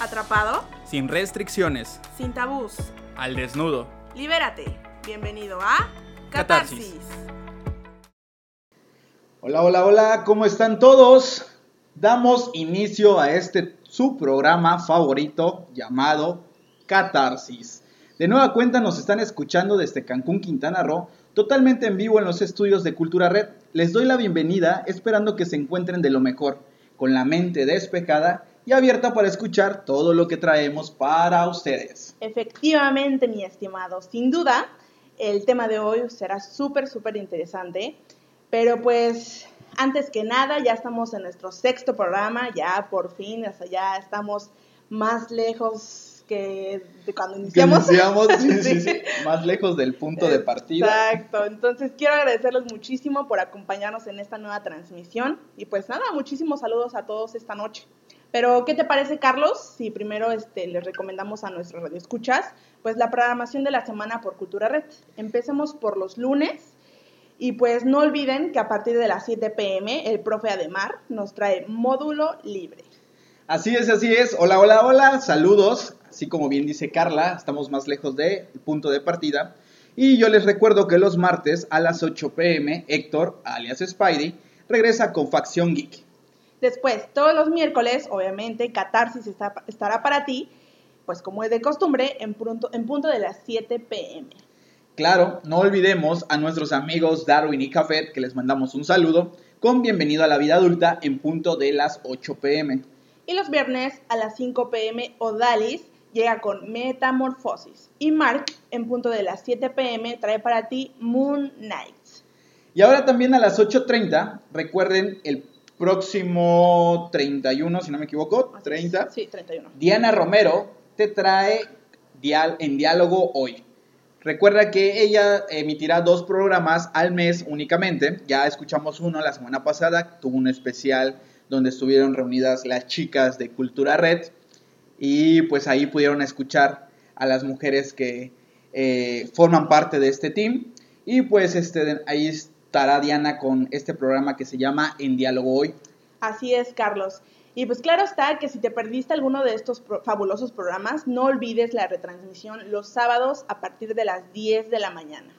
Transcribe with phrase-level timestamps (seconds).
[0.00, 2.00] Atrapado, Sin restricciones.
[2.16, 2.74] sin tabús.
[3.16, 3.86] Al desnudo.
[4.16, 4.64] Libérate.
[5.04, 5.88] Bienvenido a
[6.30, 6.94] Catarsis.
[6.94, 7.06] Catarsis.
[9.42, 11.46] Hola, hola, hola, ¿cómo están todos?
[11.94, 16.44] Damos inicio a este su programa favorito llamado
[16.86, 17.82] Catarsis.
[18.18, 22.40] De nueva cuenta nos están escuchando desde Cancún, Quintana Roo, totalmente en vivo en los
[22.40, 23.48] estudios de Cultura Red.
[23.74, 26.58] Les doy la bienvenida esperando que se encuentren de lo mejor,
[26.96, 32.14] con la mente despejada y abierta para escuchar todo lo que traemos para ustedes.
[32.20, 34.00] Efectivamente, mi estimado.
[34.00, 34.68] Sin duda,
[35.18, 37.96] el tema de hoy será súper, súper interesante.
[38.48, 42.50] Pero pues, antes que nada, ya estamos en nuestro sexto programa.
[42.54, 44.50] Ya por fin, ya estamos
[44.88, 47.86] más lejos que de cuando Que iniciamos.
[48.38, 48.80] sí, Sí.
[48.82, 51.10] sí, más lejos del punto de partida.
[51.10, 56.60] Exacto, entonces quiero agradecerles muchísimo por acompañarnos en esta nueva transmisión y pues nada, muchísimos
[56.60, 57.84] saludos a todos esta noche.
[58.32, 59.74] Pero, ¿qué te parece, Carlos?
[59.76, 62.46] Si primero este, les recomendamos a nuestros radioescuchas,
[62.82, 64.84] pues la programación de la semana por Cultura Red.
[65.16, 66.74] Empecemos por los lunes
[67.38, 71.34] y pues no olviden que a partir de las 7 pm el profe Ademar nos
[71.34, 72.84] trae módulo libre.
[73.48, 74.36] Así es, así es.
[74.38, 75.20] Hola, hola, hola.
[75.20, 75.96] Saludos.
[76.08, 79.56] Así como bien dice Carla, estamos más lejos del punto de partida.
[79.96, 84.36] Y yo les recuerdo que los martes a las 8 pm, Héctor, alias Spidey,
[84.68, 86.09] regresa con Facción Geek.
[86.60, 90.48] Después, todos los miércoles, obviamente, Catarsis está- estará para ti,
[91.06, 94.28] pues como es de costumbre, en punto, en punto de las 7 pm.
[94.96, 99.82] Claro, no olvidemos a nuestros amigos Darwin y Cafet, que les mandamos un saludo, con
[99.82, 102.82] bienvenido a la vida adulta en punto de las 8 pm.
[103.26, 107.90] Y los viernes a las 5 pm, Odalis llega con Metamorfosis.
[107.98, 111.94] Y Mark, en punto de las 7 pm, trae para ti Moon Knight.
[112.74, 115.42] Y ahora también a las 8.30, recuerden el
[115.80, 119.10] próximo 31, si no me equivoco, 30.
[119.10, 119.70] Sí, 31.
[119.78, 121.62] Diana Romero te trae
[122.22, 123.64] en diálogo hoy.
[124.20, 128.20] Recuerda que ella emitirá dos programas al mes únicamente.
[128.26, 133.48] Ya escuchamos uno la semana pasada, tuvo un especial donde estuvieron reunidas las chicas de
[133.48, 134.26] Cultura Red
[134.98, 138.32] y pues ahí pudieron escuchar a las mujeres que
[138.74, 140.66] eh, forman parte de este team
[141.06, 142.30] y pues este, ahí
[142.70, 145.74] estará Diana con este programa que se llama En Diálogo Hoy.
[146.20, 147.20] Así es, Carlos.
[147.56, 151.24] Y pues claro está que si te perdiste alguno de estos pro- fabulosos programas, no
[151.24, 155.34] olvides la retransmisión los sábados a partir de las 10 de la mañana.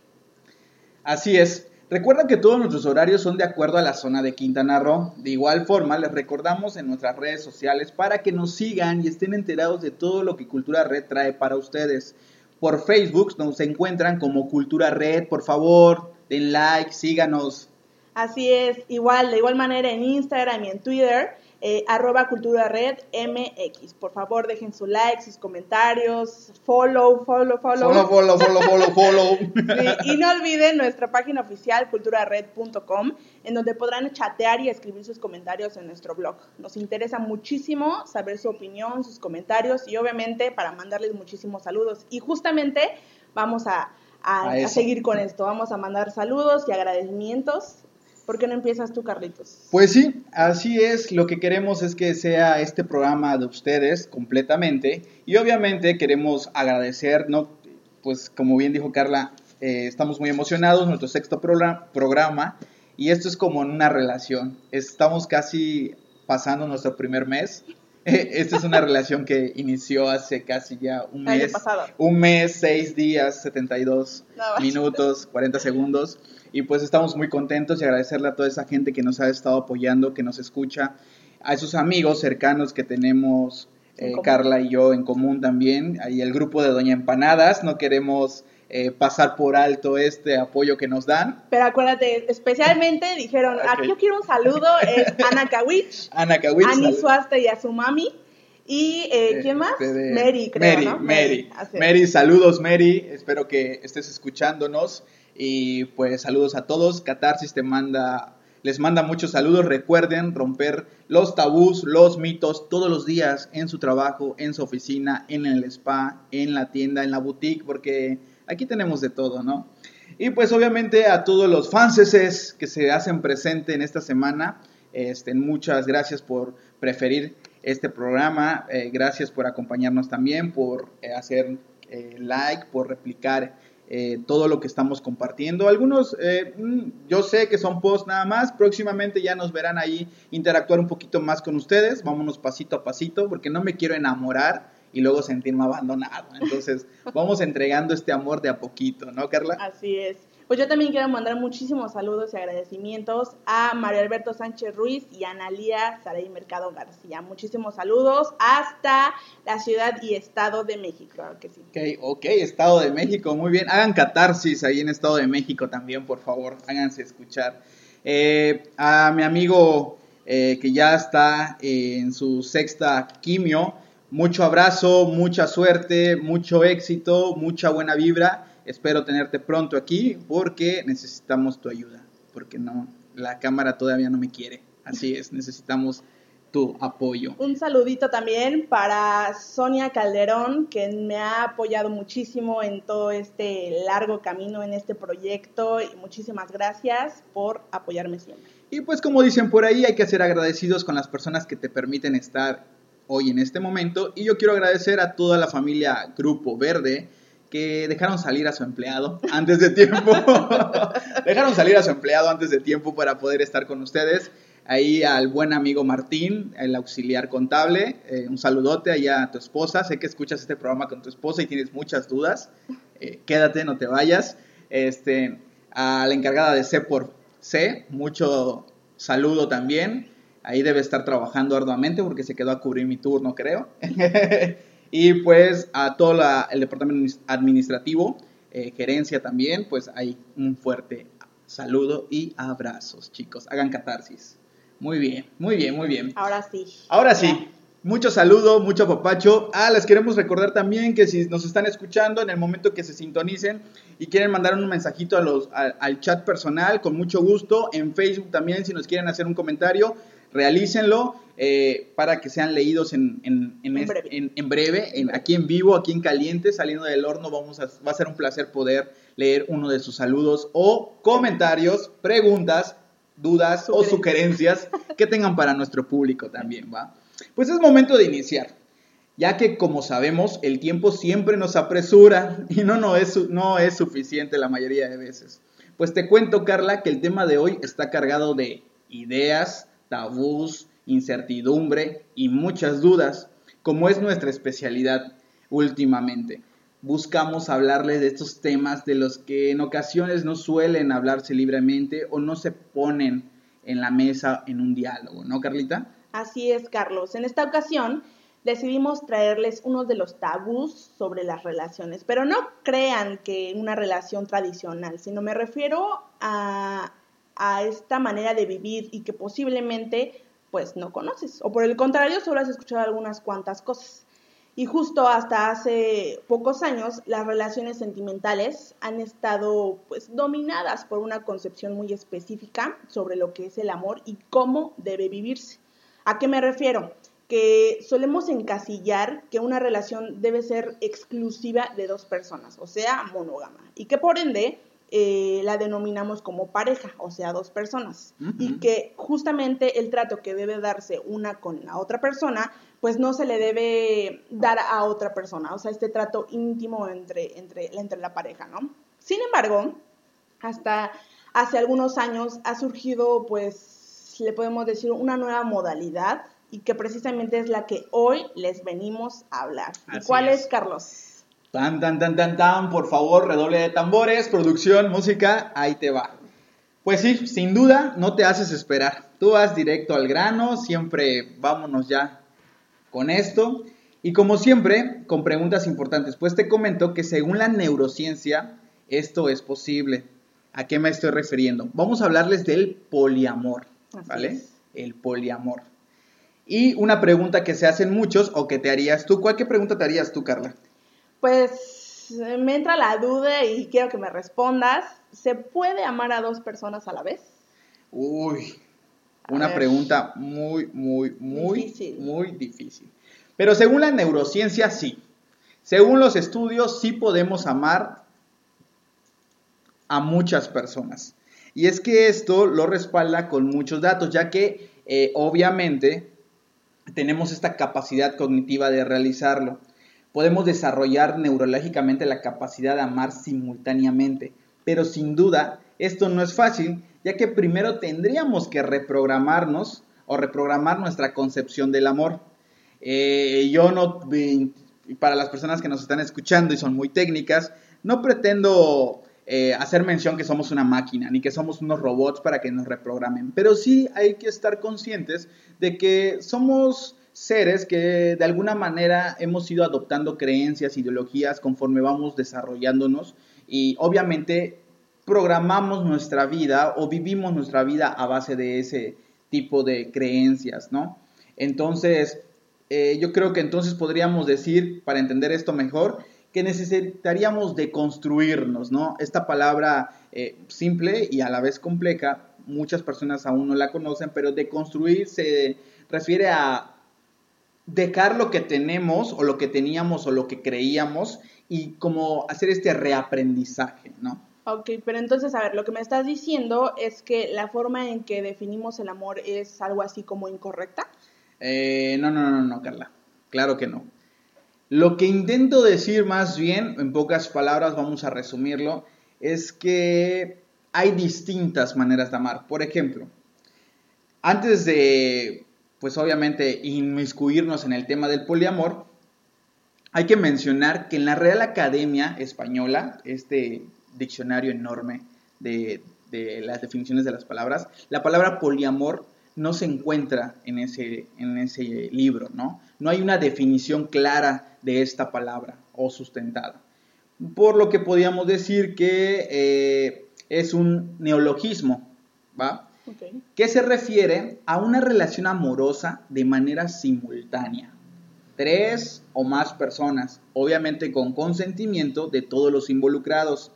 [1.05, 1.67] Así es.
[1.89, 5.13] Recuerda que todos nuestros horarios son de acuerdo a la zona de Quintana Roo.
[5.15, 9.33] De igual forma, les recordamos en nuestras redes sociales para que nos sigan y estén
[9.33, 12.13] enterados de todo lo que Cultura Red trae para ustedes.
[12.59, 15.29] Por Facebook nos encuentran como Cultura Red.
[15.29, 17.67] Por favor, den like, síganos.
[18.13, 22.99] Así es, igual, de igual manera en Instagram y en Twitter, eh, arroba cultura red
[23.13, 23.93] MX.
[23.93, 27.93] Por favor, dejen su like, sus comentarios, follow, follow, follow.
[27.93, 29.37] Follow, follow, follow, follow, follow.
[30.03, 33.11] Sí, y no olviden nuestra página oficial culturared.com
[33.43, 36.37] en donde podrán chatear y escribir sus comentarios en nuestro blog.
[36.57, 42.05] Nos interesa muchísimo saber su opinión, sus comentarios y obviamente para mandarles muchísimos saludos.
[42.09, 42.91] Y justamente
[43.33, 43.91] vamos a,
[44.23, 44.69] a- A a eso.
[44.73, 45.45] seguir con esto.
[45.45, 47.75] Vamos a mandar saludos y agradecimientos.
[48.25, 49.67] ¿Por qué no empiezas tú, Carlitos?
[49.71, 51.11] Pues sí, así es.
[51.11, 55.01] Lo que queremos es que sea este programa de ustedes completamente.
[55.25, 57.49] Y obviamente queremos agradecer, ¿no?
[58.03, 62.57] Pues como bien dijo Carla, eh, estamos muy emocionados, nuestro sexto progra- programa.
[62.95, 64.57] Y esto es como en una relación.
[64.71, 65.95] Estamos casi
[66.27, 67.65] pasando nuestro primer mes.
[68.05, 71.51] Esta es una relación que inició hace casi ya un El mes.
[71.51, 71.83] pasado.
[71.97, 76.19] Un mes, seis días, 72 No, minutos, 40 segundos.
[76.51, 79.57] Y pues estamos muy contentos y agradecerle a toda esa gente que nos ha estado
[79.57, 80.95] apoyando, que nos escucha,
[81.41, 84.21] a esos amigos cercanos que tenemos En eh.
[84.23, 85.99] Carla y yo en común también.
[86.01, 90.87] Ahí el grupo de Doña Empanadas, no queremos eh, pasar por alto este apoyo que
[90.87, 91.43] nos dan.
[91.49, 93.61] Pero acuérdate, especialmente dijeron, Ok.
[93.67, 97.71] aquí yo quiero un saludo, es Ana Kawich, Ana Kawitz, Ani Suaste y a su
[97.71, 98.07] mami.
[98.65, 99.71] Y, eh, ¿quién más?
[99.73, 100.99] este de- Mary, creo, Mary, ¿no?
[100.99, 101.79] Mary, es.
[101.79, 105.03] Mary, saludos Mary, espero que estés escuchándonos
[105.35, 107.01] y pues saludos a todos.
[107.01, 109.65] Catarsis te manda, les manda muchos saludos.
[109.65, 115.25] Recuerden romper los tabús, los mitos todos los días en su trabajo, en su oficina,
[115.27, 119.67] en el spa, en la tienda, en la boutique, porque aquí tenemos de todo, ¿no?
[120.17, 124.61] Y pues obviamente a todos los fanses que se hacen presente en esta semana,
[124.93, 131.57] este, muchas gracias por preferir este programa, eh, gracias por acompañarnos también, por eh, hacer
[131.89, 133.55] eh, like, por replicar
[133.93, 135.67] eh, todo lo que estamos compartiendo.
[135.67, 140.07] Algunos, eh, mm, yo sé que son posts nada más, próximamente ya nos verán ahí
[140.31, 144.71] interactuar un poquito más con ustedes, vámonos pasito a pasito, porque no me quiero enamorar
[144.93, 146.27] y luego sentirme abandonado.
[146.39, 149.57] Entonces, vamos entregando este amor de a poquito, ¿no, Carla?
[149.59, 150.17] Así es.
[150.51, 155.23] Pues yo también quiero mandar muchísimos saludos y agradecimientos a Mario Alberto Sánchez Ruiz y
[155.23, 157.21] a Analía Saray Mercado García.
[157.21, 159.13] Muchísimos saludos hasta
[159.45, 161.61] la ciudad y estado de México, claro que sí.
[161.69, 163.69] Ok, ok, Estado de México, muy bien.
[163.69, 167.61] Hagan catarsis ahí en Estado de México también, por favor, háganse escuchar.
[168.03, 173.73] Eh, a mi amigo eh, que ya está en su sexta quimio,
[174.11, 181.59] mucho abrazo, mucha suerte, mucho éxito, mucha buena vibra Espero tenerte pronto aquí porque necesitamos
[181.59, 184.61] tu ayuda, porque no, la cámara todavía no me quiere.
[184.83, 186.03] Así es, necesitamos
[186.51, 187.33] tu apoyo.
[187.39, 194.21] Un saludito también para Sonia Calderón, que me ha apoyado muchísimo en todo este largo
[194.21, 198.51] camino en este proyecto y muchísimas gracias por apoyarme siempre.
[198.69, 201.69] Y pues como dicen por ahí, hay que ser agradecidos con las personas que te
[201.69, 202.65] permiten estar
[203.13, 207.09] hoy en este momento y yo quiero agradecer a toda la familia Grupo Verde,
[207.49, 209.99] que dejaron salir a su empleado antes de tiempo.
[211.25, 214.31] dejaron salir a su empleado antes de tiempo para poder estar con ustedes.
[214.63, 219.83] Ahí al buen amigo Martín, el auxiliar contable, eh, un saludote allá a tu esposa.
[219.83, 222.49] Sé que escuchas este programa con tu esposa y tienes muchas dudas.
[223.01, 224.37] Eh, quédate, no te vayas.
[224.69, 225.37] Este,
[225.71, 228.65] a la encargada de C por C, mucho
[228.95, 230.10] saludo también.
[230.43, 233.67] Ahí debe estar trabajando arduamente porque se quedó a cubrir mi turno, creo.
[234.91, 236.21] Y pues a todo
[236.51, 238.17] el departamento administrativo,
[238.51, 241.07] eh, gerencia también, pues hay un fuerte
[241.45, 243.47] saludo y abrazos, chicos.
[243.49, 244.37] Hagan catarsis.
[244.81, 246.11] Muy bien, muy bien, muy bien.
[246.15, 246.65] Ahora sí.
[246.89, 247.47] Ahora sí.
[247.83, 249.49] Mucho saludo, mucho papacho.
[249.53, 252.93] Ah, les queremos recordar también que si nos están escuchando en el momento que se
[252.93, 253.61] sintonicen
[253.97, 257.69] y quieren mandar un mensajito a los, al chat personal, con mucho gusto.
[257.73, 259.95] En Facebook también, si nos quieren hacer un comentario,
[260.33, 266.01] realícenlo eh, para que sean leídos en, en, breve, en, aquí en vivo, aquí en
[266.01, 267.31] caliente, saliendo del horno.
[267.31, 271.91] Vamos a, va a ser un placer poder leer uno de sus saludos o comentarios,
[272.01, 272.75] preguntas,
[273.17, 276.93] dudas o sugerencias que tengan para nuestro público también, ¿va?
[277.35, 278.55] Pues es momento de iniciar,
[279.17, 283.77] ya que como sabemos, el tiempo siempre nos apresura y no, no, es, no es
[283.77, 285.41] suficiente la mayoría de veces.
[285.77, 292.05] Pues te cuento, Carla, que el tema de hoy está cargado de ideas, tabús, incertidumbre
[292.15, 293.29] y muchas dudas,
[293.61, 295.17] como es nuestra especialidad
[295.49, 296.41] últimamente.
[296.81, 302.19] Buscamos hablarles de estos temas de los que en ocasiones no suelen hablarse libremente o
[302.19, 303.29] no se ponen
[303.65, 305.93] en la mesa en un diálogo, ¿no, Carlita?
[306.13, 307.13] Así es, Carlos.
[307.15, 308.01] En esta ocasión
[308.45, 314.25] decidimos traerles uno de los tabús sobre las relaciones, pero no crean que una relación
[314.25, 316.93] tradicional, sino me refiero a
[317.43, 321.39] a esta manera de vivir y que posiblemente pues no conoces.
[321.41, 324.05] O por el contrario, solo has escuchado algunas cuantas cosas.
[324.55, 331.23] Y justo hasta hace pocos años las relaciones sentimentales han estado pues dominadas por una
[331.23, 335.57] concepción muy específica sobre lo que es el amor y cómo debe vivirse.
[336.05, 336.93] ¿A qué me refiero?
[337.27, 343.71] Que solemos encasillar que una relación debe ser exclusiva de dos personas, o sea, monógama,
[343.73, 344.59] y que por ende
[344.93, 348.13] eh, la denominamos como pareja, o sea, dos personas.
[348.37, 352.51] Y que justamente el trato que debe darse una con la otra persona,
[352.81, 357.39] pues no se le debe dar a otra persona, o sea, este trato íntimo entre,
[357.39, 358.69] entre, entre la pareja, ¿no?
[358.99, 359.75] Sin embargo,
[360.41, 360.91] hasta
[361.33, 367.39] hace algunos años ha surgido, pues, le podemos decir, una nueva modalidad y que precisamente
[367.39, 369.71] es la que hoy les venimos a hablar.
[369.93, 371.10] ¿Y cuál es Carlos?
[371.51, 376.11] Tan, tan, tan, tan, tan, por favor, redoble de tambores, producción, música, ahí te va.
[376.85, 379.09] Pues sí, sin duda, no te haces esperar.
[379.19, 382.21] Tú vas directo al grano, siempre vámonos ya
[382.89, 383.65] con esto.
[384.01, 389.41] Y como siempre, con preguntas importantes, pues te comento que según la neurociencia, esto es
[389.41, 390.05] posible.
[390.53, 391.69] ¿A qué me estoy refiriendo?
[391.73, 393.67] Vamos a hablarles del poliamor,
[394.07, 394.41] ¿vale?
[394.73, 395.63] El poliamor.
[396.45, 399.77] Y una pregunta que se hacen muchos o que te harías tú, ¿cuál qué pregunta
[399.77, 400.55] te harías tú, Carla?
[401.21, 404.83] Pues me entra la duda y quiero que me respondas.
[405.13, 407.21] ¿Se puede amar a dos personas a la vez?
[407.91, 408.55] Uy,
[409.29, 411.99] una pregunta muy, muy, muy difícil.
[411.99, 412.89] muy difícil.
[413.37, 415.01] Pero según la neurociencia, sí.
[415.63, 418.03] Según los estudios, sí podemos amar
[419.87, 421.15] a muchas personas.
[421.53, 426.09] Y es que esto lo respalda con muchos datos, ya que eh, obviamente
[426.95, 429.59] tenemos esta capacidad cognitiva de realizarlo.
[430.13, 434.33] Podemos desarrollar neurológicamente la capacidad de amar simultáneamente.
[434.63, 440.79] Pero sin duda, esto no es fácil, ya que primero tendríamos que reprogramarnos o reprogramar
[440.79, 442.19] nuestra concepción del amor.
[442.81, 443.99] Eh, yo no,
[444.99, 447.53] para las personas que nos están escuchando y son muy técnicas,
[447.83, 452.41] no pretendo eh, hacer mención que somos una máquina, ni que somos unos robots para
[452.41, 458.25] que nos reprogramen, pero sí hay que estar conscientes de que somos seres que de
[458.25, 463.15] alguna manera hemos ido adoptando creencias, ideologías conforme vamos desarrollándonos
[463.47, 464.59] y obviamente
[465.05, 468.95] programamos nuestra vida o vivimos nuestra vida a base de ese
[469.29, 470.97] tipo de creencias, ¿no?
[471.37, 472.19] Entonces,
[472.69, 478.71] eh, yo creo que entonces podríamos decir, para entender esto mejor, que necesitaríamos de construirnos,
[478.71, 478.95] ¿no?
[478.99, 484.11] Esta palabra eh, simple y a la vez compleja, muchas personas aún no la conocen,
[484.13, 485.57] pero de construir se
[485.89, 486.70] refiere a
[487.73, 492.49] dejar lo que tenemos o lo que teníamos o lo que creíamos y como hacer
[492.49, 494.21] este reaprendizaje, ¿no?
[494.43, 498.03] Ok, pero entonces, a ver, lo que me estás diciendo es que la forma en
[498.03, 500.87] que definimos el amor es algo así como incorrecta.
[501.39, 502.91] Eh, no, no, no, no, Carla.
[503.29, 503.83] Claro que no.
[504.69, 508.85] Lo que intento decir más bien, en pocas palabras vamos a resumirlo,
[509.19, 510.41] es que
[510.73, 512.47] hay distintas maneras de amar.
[512.47, 513.07] Por ejemplo,
[514.21, 515.45] antes de,
[515.81, 518.85] pues obviamente, inmiscuirnos en el tema del poliamor,
[519.91, 523.63] hay que mencionar que en la Real Academia Española, este
[523.97, 525.01] diccionario enorme
[525.39, 531.39] de, las definiciones de las palabras, la palabra poliamor no se encuentra en ese, en
[531.39, 532.61] ese libro, ¿no?
[532.77, 536.61] No hay una definición clara de esta palabra o sustentada.
[537.33, 541.89] Por lo que podríamos decir que eh, es un neologismo,
[542.39, 542.70] ¿va?
[543.35, 547.73] Que se refiere a una relación amorosa de manera simultánea.
[548.35, 553.51] Tres o más personas, obviamente con consentimiento de todos los involucrados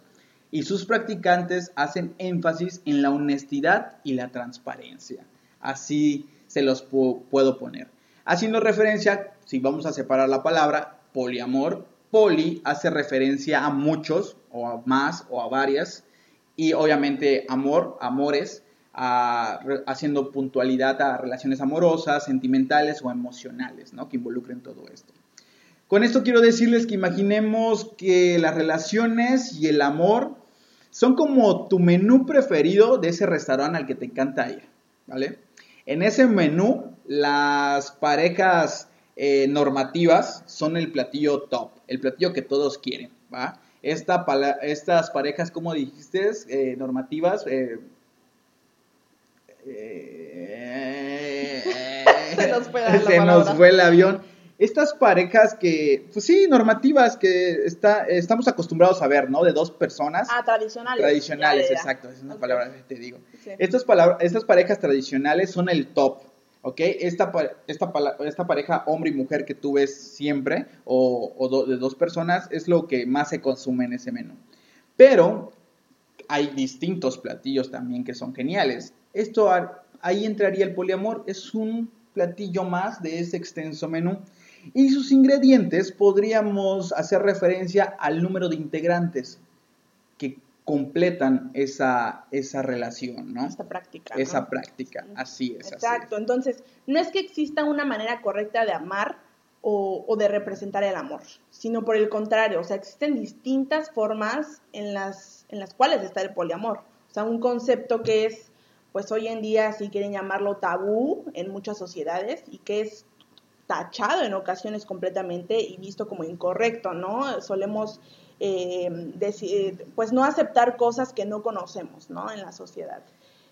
[0.52, 5.26] y sus practicantes hacen énfasis en la honestidad y la transparencia.
[5.60, 7.90] Así se los puedo poner.
[8.26, 14.68] Haciendo referencia, si vamos a separar la palabra, poliamor, poli hace referencia a muchos o
[14.68, 16.04] a más o a varias
[16.56, 18.64] y obviamente amor, amores,
[18.96, 24.08] haciendo puntualidad a relaciones amorosas, sentimentales o emocionales, ¿no?
[24.08, 25.14] Que involucren todo esto.
[25.88, 30.36] Con esto quiero decirles que imaginemos que las relaciones y el amor
[30.90, 34.64] son como tu menú preferido de ese restaurante al que te encanta ir,
[35.08, 35.40] ¿vale?
[35.86, 42.78] En ese menú, las parejas eh, normativas son el platillo top, el platillo que todos
[42.78, 43.60] quieren, ¿va?
[43.86, 47.80] estas parejas, como dijiste, eh, normativas, eh,
[53.06, 54.22] se nos fue el avión
[54.58, 59.44] estas parejas que, pues sí, normativas que está, estamos acostumbrados a ver, ¿no?
[59.44, 60.30] De dos personas.
[60.32, 61.02] Ah, tradicionales.
[61.02, 63.20] Tradicionales, exacto, es una palabra que te digo.
[63.60, 66.22] Estas, palabras, estas parejas tradicionales son el top,
[66.62, 66.80] ¿ok?
[66.80, 67.34] Esta,
[67.68, 72.70] esta, esta pareja hombre y mujer que tú ves siempre, o, de dos personas, es
[72.70, 74.36] lo que más se consume en ese menú.
[74.96, 75.52] Pero
[76.30, 78.94] hay distintos platillos también que son geniales.
[79.16, 79.52] Esto,
[80.02, 84.20] ahí entraría el poliamor, es un platillo más de ese extenso menú.
[84.74, 89.40] Y sus ingredientes podríamos hacer referencia al número de integrantes
[90.18, 93.46] que completan esa, esa relación, ¿no?
[93.46, 94.16] Esta práctica.
[94.16, 95.72] Esa práctica, así es.
[95.72, 99.20] Exacto, entonces no es que exista una manera correcta de amar
[99.68, 104.94] o, de representar el amor, sino por el contrario, o sea, existen distintas formas en
[104.94, 106.82] las, en las cuales está el poliamor.
[107.10, 108.52] O sea, un concepto que es,
[108.96, 113.04] pues hoy en día, si quieren llamarlo tabú en muchas sociedades y que es
[113.68, 117.42] tachado en ocasiones completamente y visto como incorrecto, ¿no?
[117.42, 118.00] Solemos
[118.40, 122.32] eh, decir, pues no aceptar cosas que no conocemos, ¿no?
[122.32, 123.04] En la sociedad.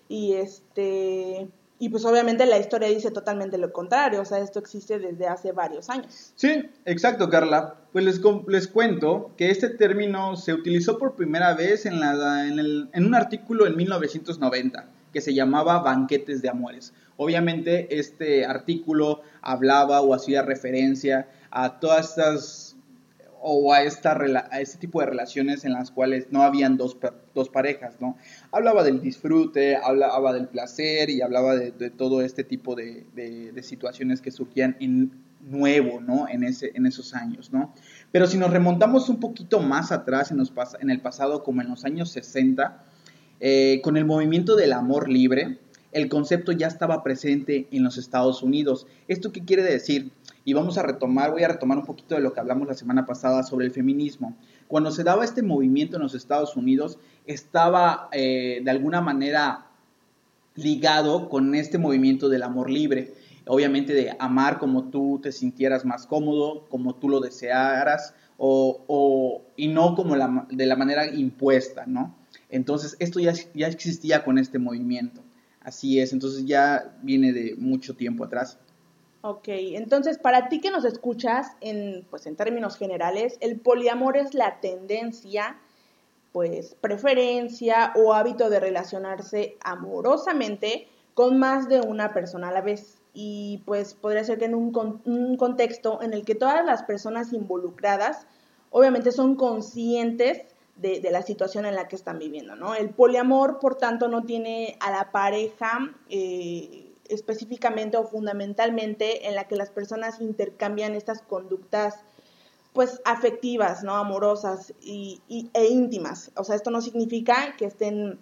[0.08, 4.98] Y este y pues obviamente la historia dice totalmente lo contrario, o sea, esto existe
[4.98, 6.32] desde hace varios años.
[6.38, 7.76] Sí, exacto, Carla.
[7.92, 12.60] Pues les, les cuento que este término se utilizó por primera vez en, la, en,
[12.60, 16.94] el, en un artículo en 1990 que se llamaba Banquetes de Amores.
[17.16, 22.76] Obviamente este artículo hablaba o hacía referencia a todas estas
[23.46, 24.18] o a, esta,
[24.52, 26.98] a este tipo de relaciones en las cuales no habían dos,
[27.36, 28.18] dos parejas, ¿no?
[28.54, 34.32] Hablaba del disfrute, hablaba del placer y hablaba de, todo este tipo de, situaciones que
[34.32, 36.26] surgían en nuevo, ¿no?
[36.30, 37.74] En, ese, en esos años, ¿no?
[38.14, 41.70] Pero si nos remontamos un poquito más atrás en, los, en el pasado, como en
[41.70, 42.82] los años 60,
[43.46, 45.58] eh, con el movimiento del amor libre,
[45.92, 48.88] el concepto ya estaba presente en los Estados Unidos.
[49.10, 50.12] ¿Esto qué quiere decir?
[50.46, 53.06] Y vamos a retomar, voy a retomar un poquito de lo que hablamos la semana
[53.06, 54.38] pasada sobre el feminismo.
[54.70, 59.68] Cuando se daba este movimiento en los Estados Unidos, estaba eh, de alguna manera
[60.56, 63.14] ligado con este movimiento del amor libre.
[63.46, 69.68] Obviamente de amar como tú te sintieras más cómodo, como tú lo desearas, o, y
[69.68, 72.23] no como la, de la manera impuesta, ¿no?
[72.54, 75.22] Entonces, esto ya, ya existía con este movimiento.
[75.62, 78.60] Así es, entonces ya viene de mucho tiempo atrás.
[79.22, 84.36] Ok, entonces para ti que nos escuchas, en, pues en términos generales, el poliamor es
[84.36, 85.58] la tendencia,
[86.32, 93.00] pues preferencia o hábito de relacionarse amorosamente con más de una persona a la vez.
[93.16, 97.34] Y pues podría ser que en un, un contexto en el que todas las personas
[97.34, 98.28] involucradas
[98.70, 102.76] obviamente son conscientes de, la situación en la que están viviendo, ¿no?
[102.76, 109.48] El poliamor, por tanto, no tiene a la pareja eh, específicamente o fundamentalmente en la
[109.48, 112.00] que las personas intercambian estas conductas
[112.74, 113.96] pues afectivas, ¿no?
[113.96, 115.22] Amorosas y,
[115.54, 116.32] e íntimas.
[116.36, 118.20] O sea, esto no significa que estén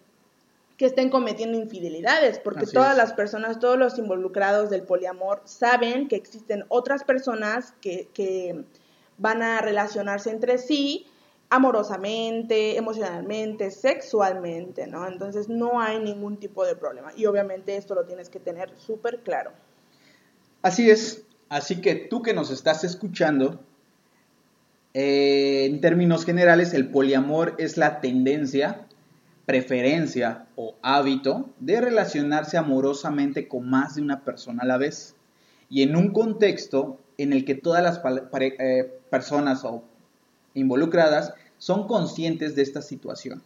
[0.78, 6.16] que estén cometiendo infidelidades, porque todas las personas, todos los involucrados del poliamor saben que
[6.16, 8.66] existen otras personas que, que
[9.20, 11.06] van a relacionarse entre sí
[11.52, 15.06] amorosamente, emocionalmente, sexualmente, ¿no?
[15.06, 17.12] Entonces no hay ningún tipo de problema.
[17.16, 19.52] Y obviamente esto lo tienes que tener súper claro.
[20.62, 21.26] Así es.
[21.50, 23.60] Así que tú que nos estás escuchando,
[24.94, 28.88] eh, en términos generales, el poliamor es la tendencia,
[29.46, 35.16] preferencia o hábito de relacionarse amorosamente con más de una persona a la vez.
[35.70, 38.02] Y en un contexto en el que todas las
[38.40, 39.84] eh, personas o
[40.54, 43.44] involucradas son conscientes de esta situación.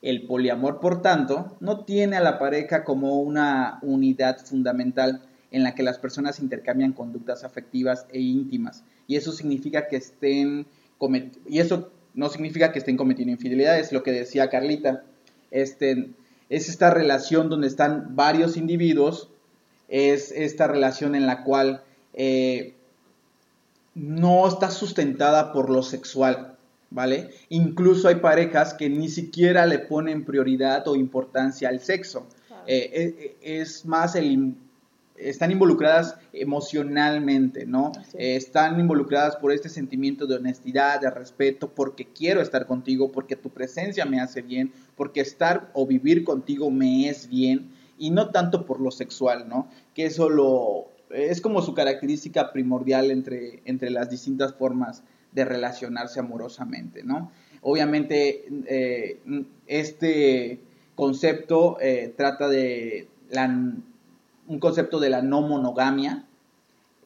[0.00, 5.74] El poliamor, por tanto, no tiene a la pareja como una unidad fundamental en la
[5.74, 8.84] que las personas intercambian conductas afectivas e íntimas.
[9.08, 10.66] Y eso significa que estén
[11.48, 15.02] y eso no significa que estén cometiendo infidelidades, lo que decía Carlita.
[15.50, 16.10] Este,
[16.50, 19.30] es esta relación donde están varios individuos,
[19.88, 21.82] es esta relación en la cual
[22.14, 22.74] eh,
[23.96, 26.57] no está sustentada por lo sexual,
[26.90, 27.30] ¿vale?
[27.48, 32.26] Incluso hay parejas que ni siquiera le ponen prioridad o importancia al sexo.
[32.66, 34.54] Eh, eh, es más el
[35.18, 37.92] están involucradas emocionalmente, ¿no?
[38.14, 43.36] Eh, están involucradas por este sentimiento de honestidad, de respeto, porque quiero estar contigo, porque
[43.36, 48.30] tu presencia me hace bien, porque estar o vivir contigo me es bien, y no
[48.30, 49.68] tanto por lo sexual, ¿no?
[49.94, 56.20] Que eso lo, es como su característica primordial entre, entre las distintas formas de relacionarse
[56.20, 57.30] amorosamente, ¿no?
[57.62, 59.18] Obviamente, eh,
[59.66, 60.60] este
[60.94, 63.08] concepto eh, trata de
[64.48, 66.24] un concepto de la no monogamia,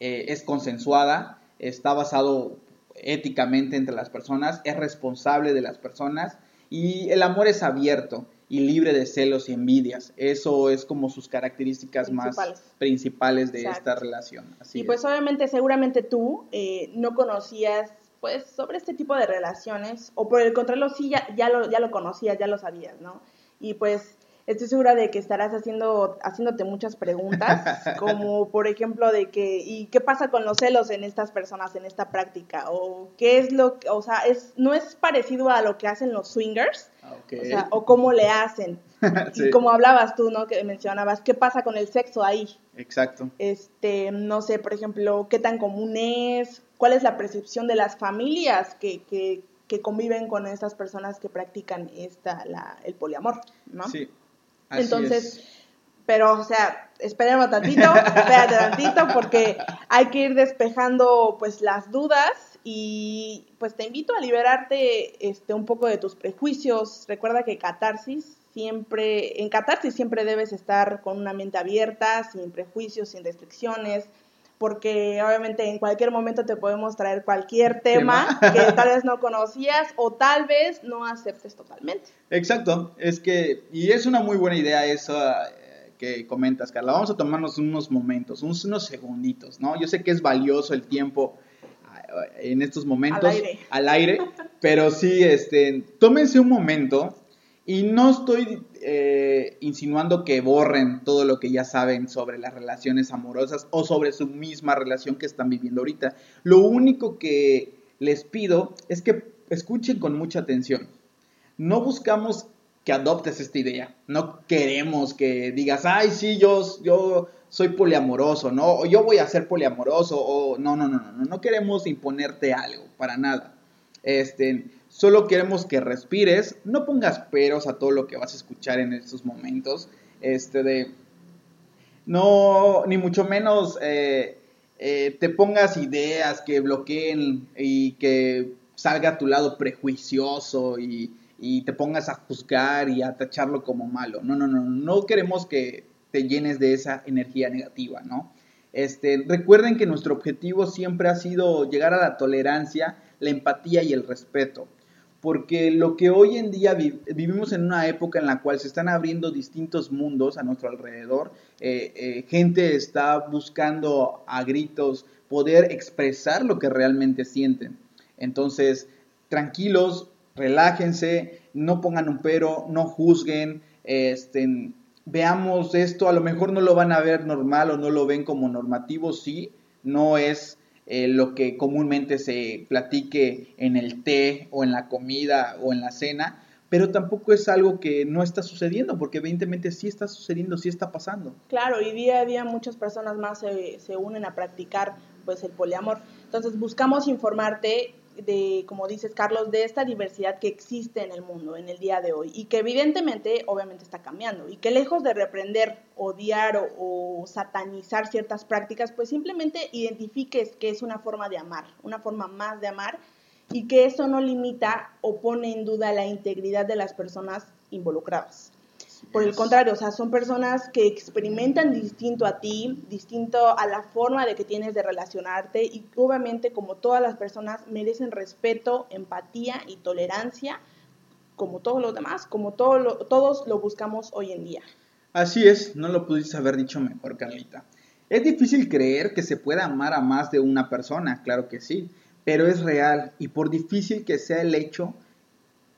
[0.00, 2.56] eh, es consensuada, está basado
[2.94, 6.38] éticamente entre las personas, es responsable de las personas
[6.70, 10.12] y el amor es abierto y libre de celos y envidias.
[10.16, 12.36] Eso es como sus características más
[12.78, 14.56] principales de esta relación.
[14.74, 20.28] y pues obviamente, seguramente tú eh, no conocías pues sobre este tipo de relaciones, o
[20.28, 23.20] por el contrario, sí ya, ya, lo, ya lo conocías, ya lo sabías, ¿no?
[23.58, 29.28] Y pues estoy segura de que estarás haciendo, haciéndote muchas preguntas, como por ejemplo de
[29.30, 32.66] que, ¿y qué pasa con los celos en estas personas, en esta práctica?
[32.70, 36.28] O qué es lo, o sea, es, no es parecido a lo que hacen los
[36.28, 38.78] swingers, ah, o, sea, o cómo le hacen.
[39.34, 40.46] Y como hablabas tú, ¿no?
[40.46, 42.48] Que mencionabas, ¿qué pasa con el sexo ahí?
[42.76, 43.30] Exacto.
[43.38, 46.62] Este, no sé, por ejemplo, ¿qué tan común es?
[46.82, 51.28] ¿Cuál es la percepción de las familias que, que, que conviven con estas personas que
[51.28, 53.88] practican esta, la, el poliamor, ¿no?
[53.88, 54.10] Sí,
[54.68, 55.44] entonces,
[56.06, 62.58] pero, o sea, espérame tantito, espérate tantito, porque hay que ir despejando, pues, las dudas
[62.64, 67.04] y, pues, te invito a liberarte, este, un poco de tus prejuicios.
[67.06, 73.10] Recuerda que catarsis siempre, en catarsis siempre debes estar con una mente abierta, sin prejuicios,
[73.10, 74.08] sin restricciones,
[74.62, 79.88] porque obviamente en cualquier momento te podemos traer cualquier tema, que tal vez no conocías
[79.96, 82.04] o tal vez no aceptes totalmente.
[82.30, 86.92] Exacto, es que, y es una muy buena idea eso eh, que comentas, Carla.
[86.92, 89.80] Vamos a tomarnos unos momentos, unos, segunditos, ¿no?
[89.80, 91.36] Yo sé que es valioso el tiempo
[92.38, 94.18] eh, en estos momentos al aire, al aire
[94.60, 97.16] pero sí, este, tómense un momento
[97.66, 103.12] y no estoy eh, insinuando que borren todo lo que ya saben sobre las relaciones
[103.12, 106.16] amorosas o sobre su misma relación que están viviendo ahorita.
[106.42, 110.88] Lo único que les pido es que escuchen con mucha atención.
[111.56, 112.46] No buscamos
[112.84, 113.94] que adoptes esta idea.
[114.06, 118.78] No queremos que digas, ay, sí, yo, yo soy poliamoroso, ¿no?
[118.78, 122.84] O yo voy a ser poliamoroso, o no, no, no, no, no queremos imponerte algo,
[122.96, 123.54] para nada.
[124.02, 128.78] Este, solo queremos que respires, no pongas peros a todo lo que vas a escuchar
[128.78, 129.88] en estos momentos,
[130.20, 130.90] este, de,
[132.04, 134.36] no, ni mucho menos eh,
[134.78, 141.62] eh, te pongas ideas que bloqueen y que salga a tu lado prejuicioso y, y
[141.62, 144.20] te pongas a juzgar y a tacharlo como malo.
[144.22, 148.30] No, no, no, no queremos que te llenes de esa energía negativa, ¿no?
[148.74, 153.92] Este, recuerden que nuestro objetivo siempre ha sido llegar a la tolerancia, la empatía y
[153.92, 154.68] el respeto,
[155.22, 158.88] porque lo que hoy en día vivimos en una época en la cual se están
[158.88, 166.44] abriendo distintos mundos a nuestro alrededor, eh, eh, gente está buscando a gritos poder expresar
[166.44, 167.78] lo que realmente sienten.
[168.18, 168.88] Entonces,
[169.28, 174.72] tranquilos, relájense, no pongan un pero, no juzguen, este,
[175.04, 178.24] veamos esto, a lo mejor no lo van a ver normal o no lo ven
[178.24, 179.52] como normativo, sí,
[179.84, 185.56] no es eh, lo que comúnmente se platique en el té o en la comida
[185.62, 189.88] o en la cena, pero tampoco es algo que no está sucediendo, porque evidentemente sí
[189.88, 191.34] está sucediendo, sí está pasando.
[191.48, 195.52] Claro, y día a día muchas personas más se, se unen a practicar pues el
[195.52, 195.98] poliamor.
[196.24, 201.56] Entonces buscamos informarte de, como dices Carlos, de esta diversidad que existe en el mundo
[201.56, 205.14] en el día de hoy y que evidentemente, obviamente está cambiando y que lejos de
[205.14, 211.64] reprender, odiar o, satanizar ciertas prácticas, pues simplemente identifiques que es una forma de amar,
[211.82, 212.98] una forma más de amar
[213.50, 218.51] y que eso no limita o pone en duda la integridad de las personas involucradas.
[219.12, 223.82] Por el contrario, o sea, son personas que experimentan distinto a ti, distinto a la
[223.82, 229.62] forma de que tienes de relacionarte y obviamente como todas las personas merecen respeto, empatía
[229.66, 230.60] y tolerancia
[231.36, 234.62] como todos los demás, como todos lo buscamos hoy en día.
[235.12, 237.64] Así es, no lo pudiste haber dicho mejor, Carlita.
[238.08, 241.90] Es difícil creer que se pueda amar a más de una persona, claro que sí,
[242.24, 244.94] pero es real y por difícil que sea el hecho,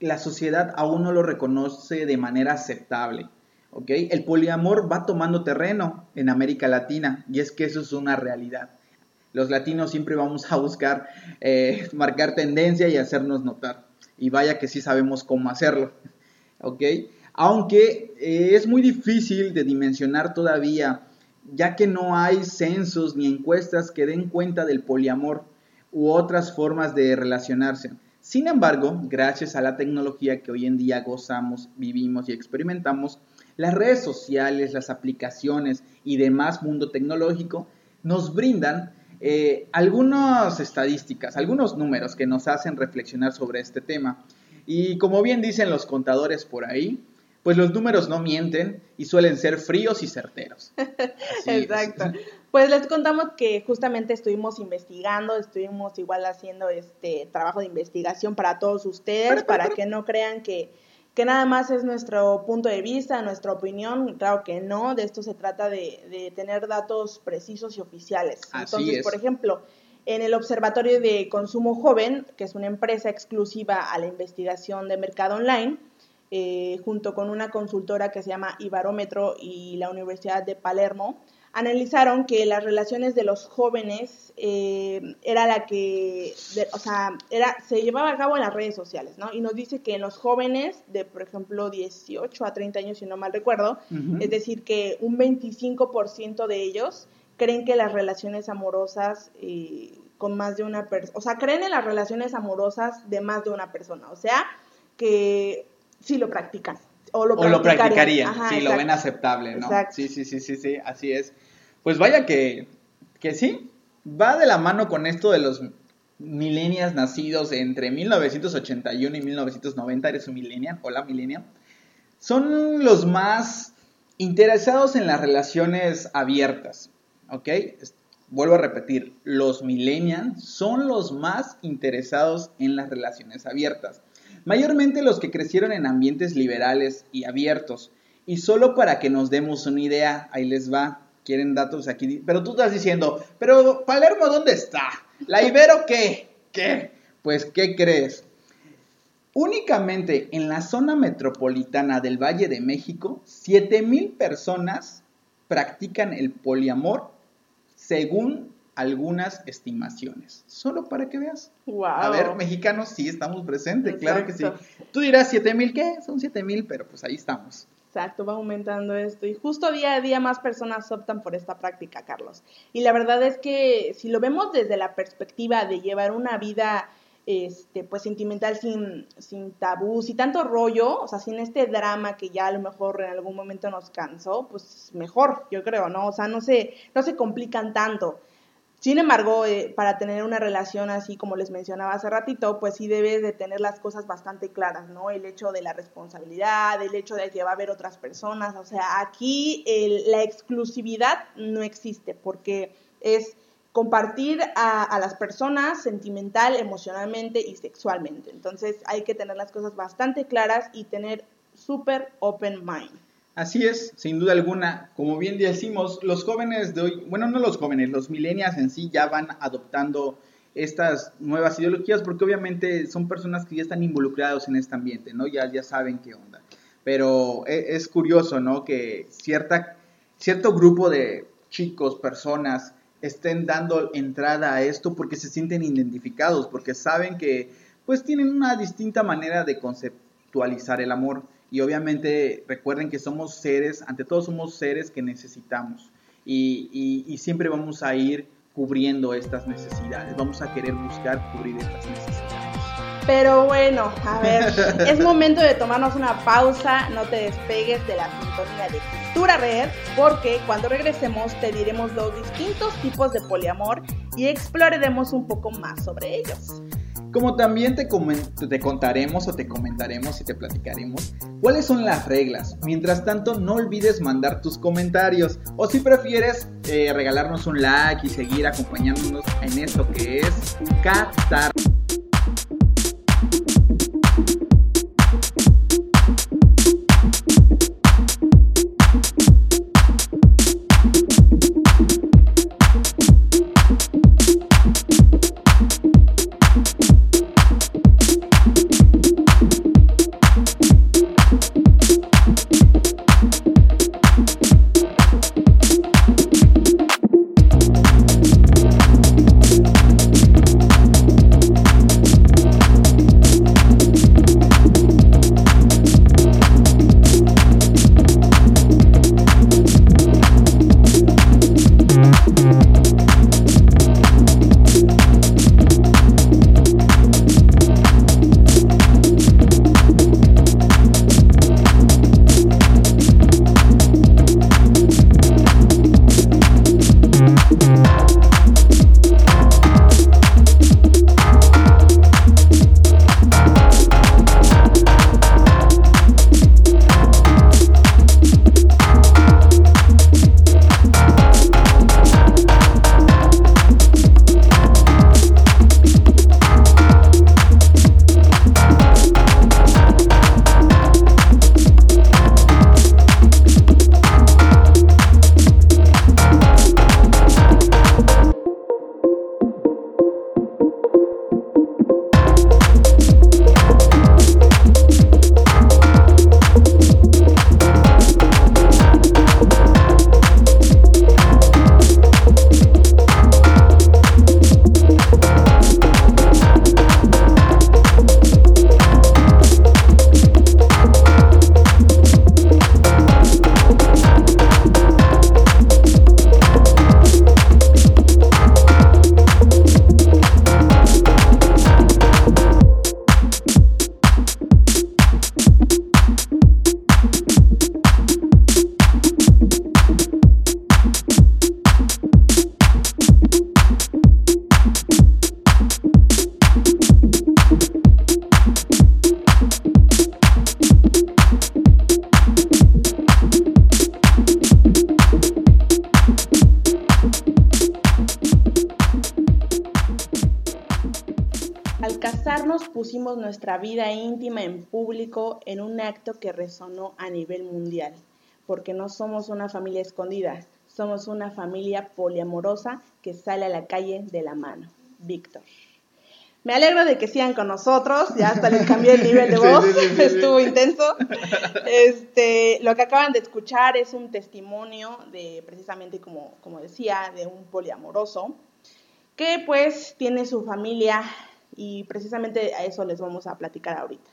[0.01, 3.29] la sociedad aún no lo reconoce de manera aceptable.
[3.71, 3.91] ¿ok?
[4.11, 8.71] El poliamor va tomando terreno en América Latina y es que eso es una realidad.
[9.33, 11.09] Los latinos siempre vamos a buscar
[11.41, 13.85] eh, marcar tendencia y hacernos notar.
[14.17, 15.93] Y vaya que sí sabemos cómo hacerlo.
[16.61, 16.83] ¿ok?
[17.33, 21.01] Aunque eh, es muy difícil de dimensionar todavía,
[21.53, 25.45] ya que no hay censos ni encuestas que den cuenta del poliamor
[25.91, 27.91] u otras formas de relacionarse.
[28.25, 33.19] Sin embargo, gracias a la tecnología que hoy en día gozamos, vivimos y experimentamos,
[33.59, 37.69] las redes sociales, las aplicaciones y demás mundo tecnológico
[38.03, 44.25] nos brindan eh, algunas estadísticas, algunos números que nos hacen reflexionar sobre este tema.
[44.65, 47.05] Y como bien dicen los contadores por ahí,
[47.45, 50.73] pues los números no mienten y suelen ser fríos y certeros.
[51.47, 52.05] Exacto.
[52.51, 58.59] Pues les contamos que justamente estuvimos investigando, estuvimos igual haciendo este trabajo de investigación para
[58.59, 60.73] todos ustedes, para que no crean que,
[61.15, 65.23] que nada más es nuestro punto de vista, nuestra opinión, claro que no, de esto
[65.23, 68.41] se trata de, de tener datos precisos y oficiales.
[68.55, 69.63] Entonces, por ejemplo,
[70.07, 74.97] en el Observatorio de Consumo Joven, que es una empresa exclusiva a la investigación de
[74.97, 75.79] mercado online,
[76.37, 81.21] eh, junto con una consultora que se llama Ibarómetro y la Universidad de Palermo,
[81.53, 86.35] analizaron que las relaciones de los jóvenes eh, era la que,
[86.73, 89.33] o sea, era, se llevaba a cabo en las redes sociales, ¿no?
[89.33, 93.07] Y nos dice que en los jóvenes de, por ejemplo, 18 a 30 años, si
[93.07, 93.79] no mal recuerdo,
[94.19, 100.57] es decir, que un 25% de ellos creen que las relaciones amorosas eh, con más
[100.57, 104.11] de una persona, o sea, creen en las relaciones amorosas de más de una persona,
[104.11, 104.45] o sea,
[104.97, 105.69] que
[106.05, 106.77] sí lo practican.
[107.13, 109.69] O lo, practicarían, sí, lo ven aceptable, ¿no?
[109.93, 111.33] Sí, sí, sí, sí, sí, así es.
[111.85, 112.67] Pues vaya que,
[113.21, 113.71] que sí,
[114.05, 115.63] va de la mano con esto de los
[116.19, 121.45] millennials nacidos entre 1981 y 1990, eres un millennial, hola millennial,
[122.19, 123.75] son los más
[124.19, 126.91] interesados en las relaciones abiertas,
[127.31, 127.49] ¿ok?
[128.29, 134.03] Vuelvo a repetir, los millennials son los más interesados en las relaciones abiertas
[134.45, 137.91] mayormente los que crecieron en ambientes liberales y abiertos.
[138.27, 142.43] Y solo para que nos demos una idea, ahí les va, quieren datos aquí, pero
[142.43, 144.83] tú estás diciendo, pero Palermo, ¿dónde está?
[145.27, 146.29] ¿La Ibero qué?
[146.53, 146.91] ¿Qué?
[147.23, 148.25] Pues, ¿qué crees?
[149.33, 155.03] Únicamente en la zona metropolitana del Valle de México, 7 mil personas
[155.49, 157.11] practican el poliamor
[157.75, 161.53] según algunas estimaciones, solo para que veas.
[161.67, 161.85] Wow.
[161.85, 164.45] A ver, mexicanos, sí estamos presentes, claro que sí.
[164.45, 164.85] Exacto.
[164.93, 165.99] Tú dirás, ¿siete mil qué?
[166.05, 167.69] Son siete mil, pero pues ahí estamos.
[167.89, 172.05] Exacto, va aumentando esto y justo día a día más personas optan por esta práctica,
[172.05, 172.43] Carlos.
[172.73, 176.89] Y la verdad es que si lo vemos desde la perspectiva de llevar una vida
[177.27, 182.31] este pues sentimental sin, sin tabús y tanto rollo, o sea, sin este drama que
[182.31, 186.09] ya a lo mejor en algún momento nos cansó, pues mejor, yo creo, ¿no?
[186.09, 188.19] O sea, no se, no se complican tanto.
[188.85, 192.87] Sin embargo, eh, para tener una relación así como les mencionaba hace ratito, pues sí
[192.87, 195.09] debes de tener las cosas bastante claras, ¿no?
[195.09, 198.65] El hecho de la responsabilidad, el hecho de que va a haber otras personas, o
[198.67, 203.39] sea, aquí el- la exclusividad no existe porque es
[203.73, 208.29] compartir a, a las personas sentimental, emocionalmente y sexualmente.
[208.33, 213.01] Entonces hay que tener las cosas bastante claras y tener súper open mind.
[213.35, 214.91] Así es, sin duda alguna.
[214.97, 218.91] Como bien decimos, los jóvenes de hoy, bueno, no los jóvenes, los millennials en sí
[218.93, 220.19] ya van adoptando
[220.55, 225.27] estas nuevas ideologías porque obviamente son personas que ya están involucrados en este ambiente, ¿no?
[225.27, 226.43] Ya, ya saben qué onda.
[226.85, 228.65] Pero e- es, curioso, ¿no?
[228.65, 229.77] Que cierta,
[230.17, 236.75] cierto grupo de chicos, personas, estén dando entrada a esto porque se sienten identificados, porque
[236.75, 237.51] saben que
[237.85, 241.25] pues tienen una distinta manera de conceptualizar el amor.
[241.51, 245.91] Y obviamente recuerden que somos seres, ante todo somos seres que necesitamos.
[246.25, 251.57] Y, y- y siempre vamos a ir cubriendo estas necesidades, vamos a querer buscar cubrir
[251.59, 252.61] estas necesidades.
[253.07, 254.45] Pero bueno, a ver,
[254.89, 258.79] es momento de tomarnos una pausa, no te despegues de la sintonía de
[259.13, 263.83] Cultura Red, porque cuando regresemos te diremos los distintos tipos de poliamor
[264.17, 266.63] y exploraremos un poco más sobre ellos.
[267.15, 272.59] Como también te, te contaremos o te comentaremos y te platicaremos cuáles son las reglas.
[272.65, 278.11] Mientras tanto, no olvides mandar tus comentarios o si prefieres eh, regalarnos un like y
[278.11, 281.53] seguir acompañándonos en esto que es Qatar.
[433.55, 437.95] Nuestra vida íntima en público en un acto que resonó a nivel mundial,
[438.47, 444.03] porque no somos una familia escondida, somos una familia poliamorosa que sale a la calle
[444.11, 444.69] de la mano.
[444.99, 445.43] Víctor.
[446.43, 449.65] Me alegro de que sigan con nosotros, ya hasta les cambié el nivel de voz,
[449.65, 450.03] sí, sí, sí.
[450.03, 450.97] estuvo intenso.
[451.67, 457.27] Este, lo que acaban de escuchar es un testimonio de, precisamente como, como decía, de
[457.27, 458.35] un poliamoroso.
[459.15, 461.05] que pues tiene su familia
[461.57, 464.11] y precisamente a eso les vamos a platicar ahorita.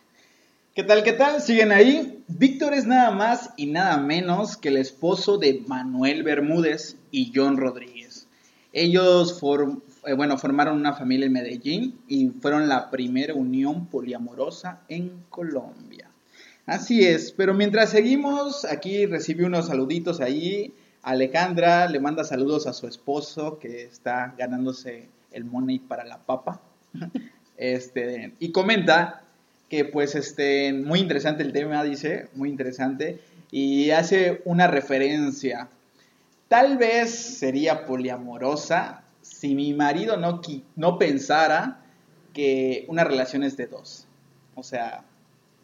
[0.74, 1.04] ¿Qué tal?
[1.04, 1.42] ¿Qué tal?
[1.42, 2.24] ¿Siguen ahí?
[2.30, 7.58] Víctor es nada más y nada menos que el esposo de Manuel Bermúdez y John
[7.58, 8.28] Rodríguez.
[8.72, 16.10] Ellos eh, formaron una familia en Medellín y fueron la primera unión poliamorosa en Colombia.
[16.66, 20.74] Así es, pero mientras seguimos, aquí recibí unos saluditos ahí.
[21.04, 26.62] Alejandra le manda saludos a su esposo que está ganándose el money para la papa.
[27.58, 29.22] Este, y comenta
[29.70, 33.20] que pues este, muy interesante el tema, dice, muy interesante,
[33.52, 35.70] y hace una referencia.
[36.48, 40.42] Tal vez sería poliamorosa si mi marido no,
[40.76, 41.82] no pensara
[42.34, 44.08] que una relación es de dos.
[44.56, 45.04] O sea,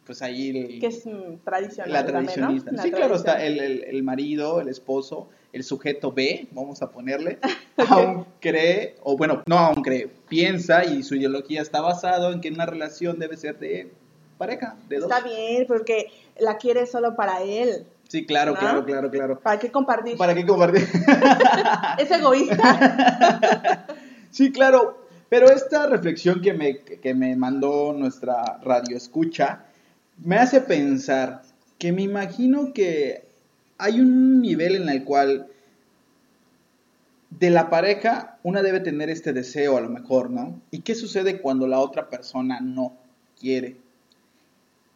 [0.07, 0.79] pues ahí...
[0.79, 1.91] que es mm, tradicional.
[1.91, 2.71] La tradicionista.
[2.81, 7.39] sí, claro, está el, el, marido, el esposo, el sujeto B, vamos a ponerle,
[7.89, 12.49] aún cree, o bueno, no aún cree, piensa y su ideología está basado en que
[12.49, 13.91] una relación debe ser de
[14.37, 15.11] pareja, de dos.
[15.11, 16.07] Está bien, porque
[16.39, 17.85] la quiere solo para él.
[18.07, 19.39] Sí, claro, claro, claro, claro.
[19.41, 20.17] ¿Para qué compartir?
[20.17, 20.87] ¿Para qué compartir?
[21.97, 23.85] es egoísta.
[24.31, 25.05] sí, claro.
[25.29, 29.66] Pero esta reflexión que me, que me mandó nuestra radio escucha
[30.17, 31.43] me hace pensar
[31.77, 33.27] que me imagino que
[33.77, 35.47] hay un nivel en el cual
[37.29, 40.61] de la pareja una debe tener este deseo a lo mejor, ¿no?
[40.71, 42.93] ¿Y qué sucede cuando la otra persona no
[43.39, 43.77] quiere?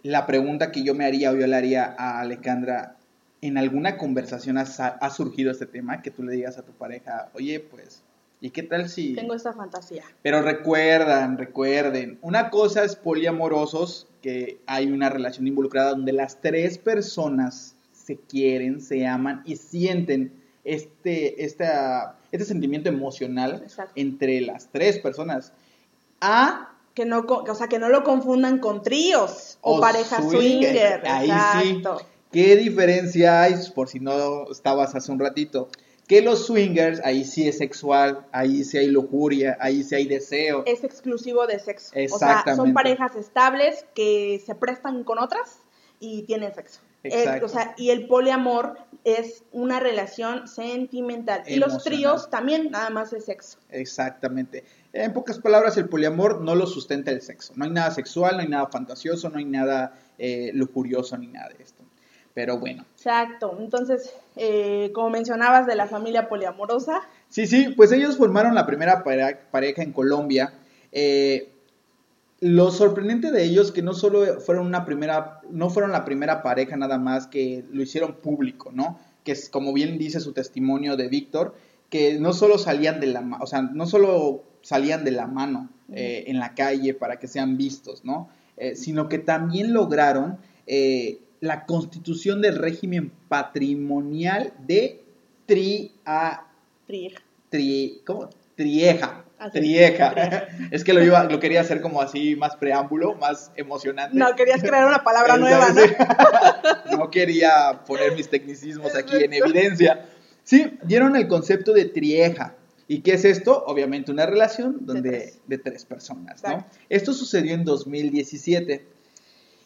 [0.01, 2.95] La pregunta que yo me haría o yo le haría a Alejandra,
[3.41, 6.01] ¿en alguna conversación ha, ha surgido este tema?
[6.01, 8.01] Que tú le digas a tu pareja, oye, pues,
[8.41, 9.13] ¿y qué tal si...
[9.13, 10.03] Tengo esta fantasía.
[10.23, 16.77] Pero recuerdan, recuerden, una cosa es poliamorosos, que hay una relación involucrada donde las tres
[16.77, 25.53] personas se quieren, se aman y sienten este, este sentimiento emocional entre las tres personas.
[26.19, 31.07] A que no, o sea, que no lo confundan con tríos o, parejas swinger.
[31.07, 31.83] Ahí sí.
[32.31, 33.55] ¿Qué diferencia hay?
[33.75, 35.69] Por si no estabas hace un ratito.
[36.11, 40.61] Que los swingers, ahí sí es sexual, ahí sí hay lujuria, ahí sí hay deseo.
[40.65, 41.93] Es exclusivo de sexo.
[42.11, 45.61] O sea, son parejas estables que se prestan con otras
[46.01, 46.81] y tienen sexo.
[47.41, 51.43] o sea, y el poliamor es una relación sentimental.
[51.47, 53.59] Y los tríos también nada más es sexo.
[53.69, 54.65] Exactamente.
[54.91, 57.53] En pocas palabras, el poliamor no lo sustenta el sexo.
[57.55, 61.47] No hay nada sexual, no hay nada fantasioso, no hay nada eh, lujurioso ni nada
[61.57, 61.80] de esto.
[62.33, 62.85] Pero bueno.
[62.95, 63.57] Exacto.
[63.59, 67.01] Entonces, eh, como mencionabas de la familia poliamorosa.
[67.29, 70.53] Sí, sí, pues ellos formaron la primera pareja en Colombia.
[70.91, 71.49] Eh,
[72.39, 76.75] lo sorprendente de ellos que no solo fueron una primera, no fueron la primera pareja
[76.77, 78.99] nada más que lo hicieron público, ¿no?
[79.23, 81.55] Que es como bien dice su testimonio de Víctor,
[81.89, 86.23] que no solo salían de la, o sea, no solo salían de la mano eh,
[86.27, 88.29] en la calle para que sean vistos, ¿no?
[88.75, 90.37] sino que también lograron
[91.41, 95.03] la constitución del régimen patrimonial de
[95.45, 96.45] Tria,
[97.49, 98.29] Tri, ¿cómo?
[98.55, 99.25] Trieja.
[99.51, 100.47] Trieja.
[100.71, 104.15] Es que lo, iba, lo quería hacer como así, más preámbulo, más emocionante.
[104.15, 105.81] No, querías crear una palabra nueva, ¿no?
[106.97, 110.05] no quería poner mis tecnicismos aquí en evidencia.
[110.43, 112.55] Sí, dieron el concepto de trieja.
[112.87, 113.63] ¿Y qué es esto?
[113.65, 115.39] Obviamente una relación donde, de, tres.
[115.47, 116.67] de tres personas, ¿no?
[116.89, 118.85] Esto sucedió en 2017.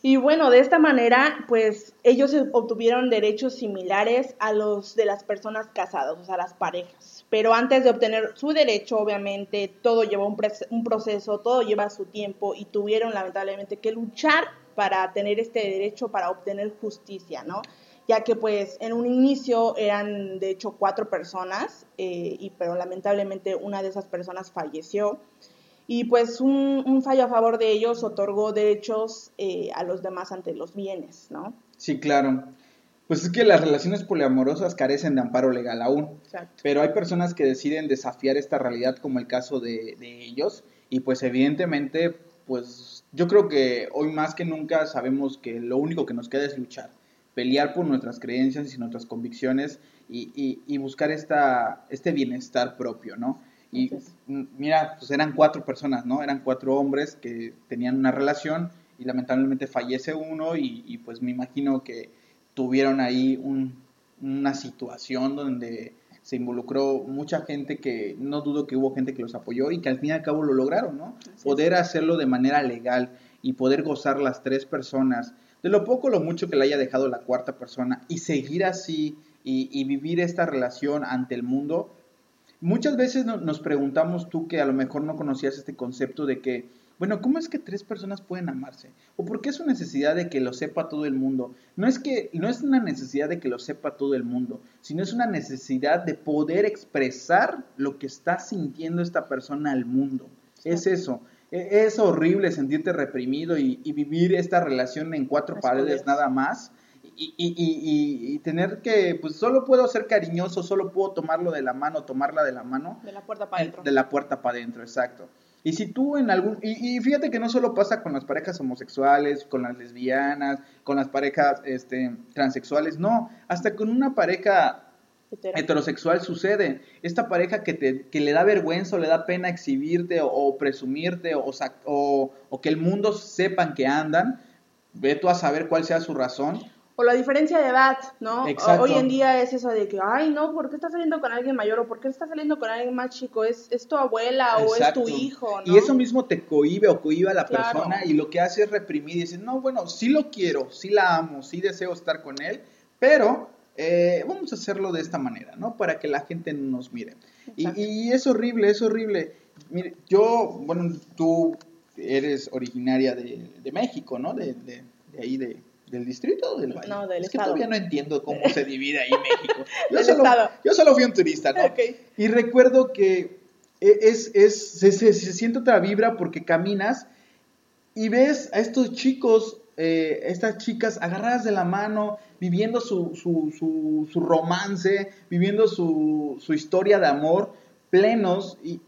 [0.08, 5.68] Y bueno, de esta manera, pues ellos obtuvieron derechos similares a los de las personas
[5.74, 7.26] casadas, o sea, las parejas.
[7.32, 12.54] Pero antes de obtener su derecho, obviamente, todo lleva un, proceso, todo lleva su tiempo
[12.54, 14.44] y tuvieron lamentablemente que luchar
[14.76, 17.64] para tener este derecho, para obtener justicia, ¿no?
[18.08, 23.56] ya que pues en un inicio eran de hecho cuatro personas, eh, y, pero lamentablemente
[23.56, 25.20] una de esas personas falleció
[25.88, 30.54] y pues un, fallo a favor de ellos otorgó derechos eh, a los demás ante
[30.54, 31.54] los bienes, ¿no?
[31.78, 32.44] Sí, claro.
[33.08, 36.20] Pues es que las relaciones poliamorosas carecen de amparo legal aún.
[36.24, 36.64] Exacto.
[36.64, 41.02] Pero hay personas que deciden desafiar esta realidad como el caso de, de ellos y
[41.02, 46.14] pues evidentemente pues yo creo que hoy más que nunca sabemos que lo único que
[46.14, 46.92] nos queda es luchar,
[47.34, 53.18] pelear por nuestras creencias y nuestras convicciones y, y, y buscar esta, este bienestar propio,
[53.18, 53.42] ¿no?
[53.76, 53.92] Y
[54.58, 56.24] mira, pues eran cuatro personas, ¿no?
[56.24, 61.84] Eran cuatro hombres que tenían una relación y lamentablemente fallece uno y, pues me imagino
[61.84, 62.10] que
[62.54, 63.38] tuvieron ahí
[64.22, 65.94] una situación donde
[66.26, 69.90] se involucró mucha gente que no dudo que hubo gente que los apoyó y que
[69.90, 71.16] al fin y al cabo lo lograron, ¿no?
[71.44, 73.12] poder hacerlo de manera legal
[73.44, 76.80] y poder gozar las tres personas, de lo poco o lo mucho que le haya
[76.80, 81.96] dejado la cuarta persona y seguir así y, y vivir esta relación ante el mundo,
[82.66, 86.40] muchas veces no- nos preguntamos tú que a lo mejor no conocías este concepto de
[86.42, 88.90] que, bueno, ¿cómo es que tres personas pueden amarse?
[89.18, 91.54] ¿O por qué es una necesidad de que lo sepa todo el mundo?
[91.76, 95.04] No es que no es una necesidad de que lo sepa todo el mundo, sino
[95.04, 100.28] es una necesidad de poder expresar lo que está sintiendo esta persona al mundo.
[100.64, 101.22] Es eso.
[101.52, 106.72] E- Es horrible sentirte reprimido y, y vivir esta relación en cuatro paredes nada más
[107.18, 111.74] y, y- y- tener que, pues solo puedo ser cariñoso, solo puedo tomarlo de la
[111.74, 113.84] mano, tomarla de la mano, De la puerta para adentro.
[113.84, 115.28] de la puerta para adentro, exacto.
[115.64, 118.60] Y si tú en algún, y, y fíjate que no solo pasa con las parejas
[118.60, 124.84] homosexuales, con las lesbianas, con las parejas este, transexuales, no, hasta con una pareja
[125.32, 125.58] Hetero.
[125.58, 126.82] heterosexual sucede.
[127.02, 130.58] Esta pareja que, te, que le da vergüenza o le da pena exhibirte o, o
[130.60, 131.46] presumirte o,
[131.86, 134.40] o, o que el mundo sepan que andan,
[134.94, 136.60] ve tú a saber cuál sea su razón.
[136.98, 138.48] O la diferencia de edad, ¿no?
[138.48, 138.84] Exacto.
[138.84, 141.54] Hoy en día es eso de que, ay, no, ¿por qué estás saliendo con alguien
[141.56, 143.44] mayor o por qué estás saliendo con alguien más chico?
[143.44, 145.74] ¿Es, es tu abuela o es tu hijo, no?
[145.74, 147.64] Y eso mismo te cohíbe o cohíbe a la Claro.
[147.80, 150.90] persona y lo que hace es reprimir y decir, no, bueno, sí lo quiero, sí
[150.90, 152.62] la amo, sí deseo estar con él,
[152.98, 155.76] pero eh, vamos a hacerlo de esta manera, ¿no?
[155.76, 157.16] Para que la gente nos mire.
[157.58, 159.36] Y, y es horrible, es horrible.
[159.70, 161.58] Mire, yo, bueno, tú
[161.98, 164.34] eres originaria de, de México, ¿no?
[164.34, 165.58] De, de, de ahí, de,
[165.90, 166.88] del distrito o del valle.
[166.90, 169.66] No, del es que todavía no entiendo cómo se divide ahí México.
[169.92, 170.50] Yo, Del solo, estado.
[170.64, 171.64] yo solo fui un turista, ¿no?
[171.66, 171.80] Ok.
[172.18, 173.38] Y recuerdo que
[173.82, 177.08] e- es, es, se, se- se siente otra vibra porque caminas
[177.94, 183.54] y ves a estos chicos, eh, estas chicas agarradas de la mano, viviendo su, su,
[183.58, 187.54] su, su romance, viviendo su, su historia de amor,
[187.90, 188.82] plenos, y,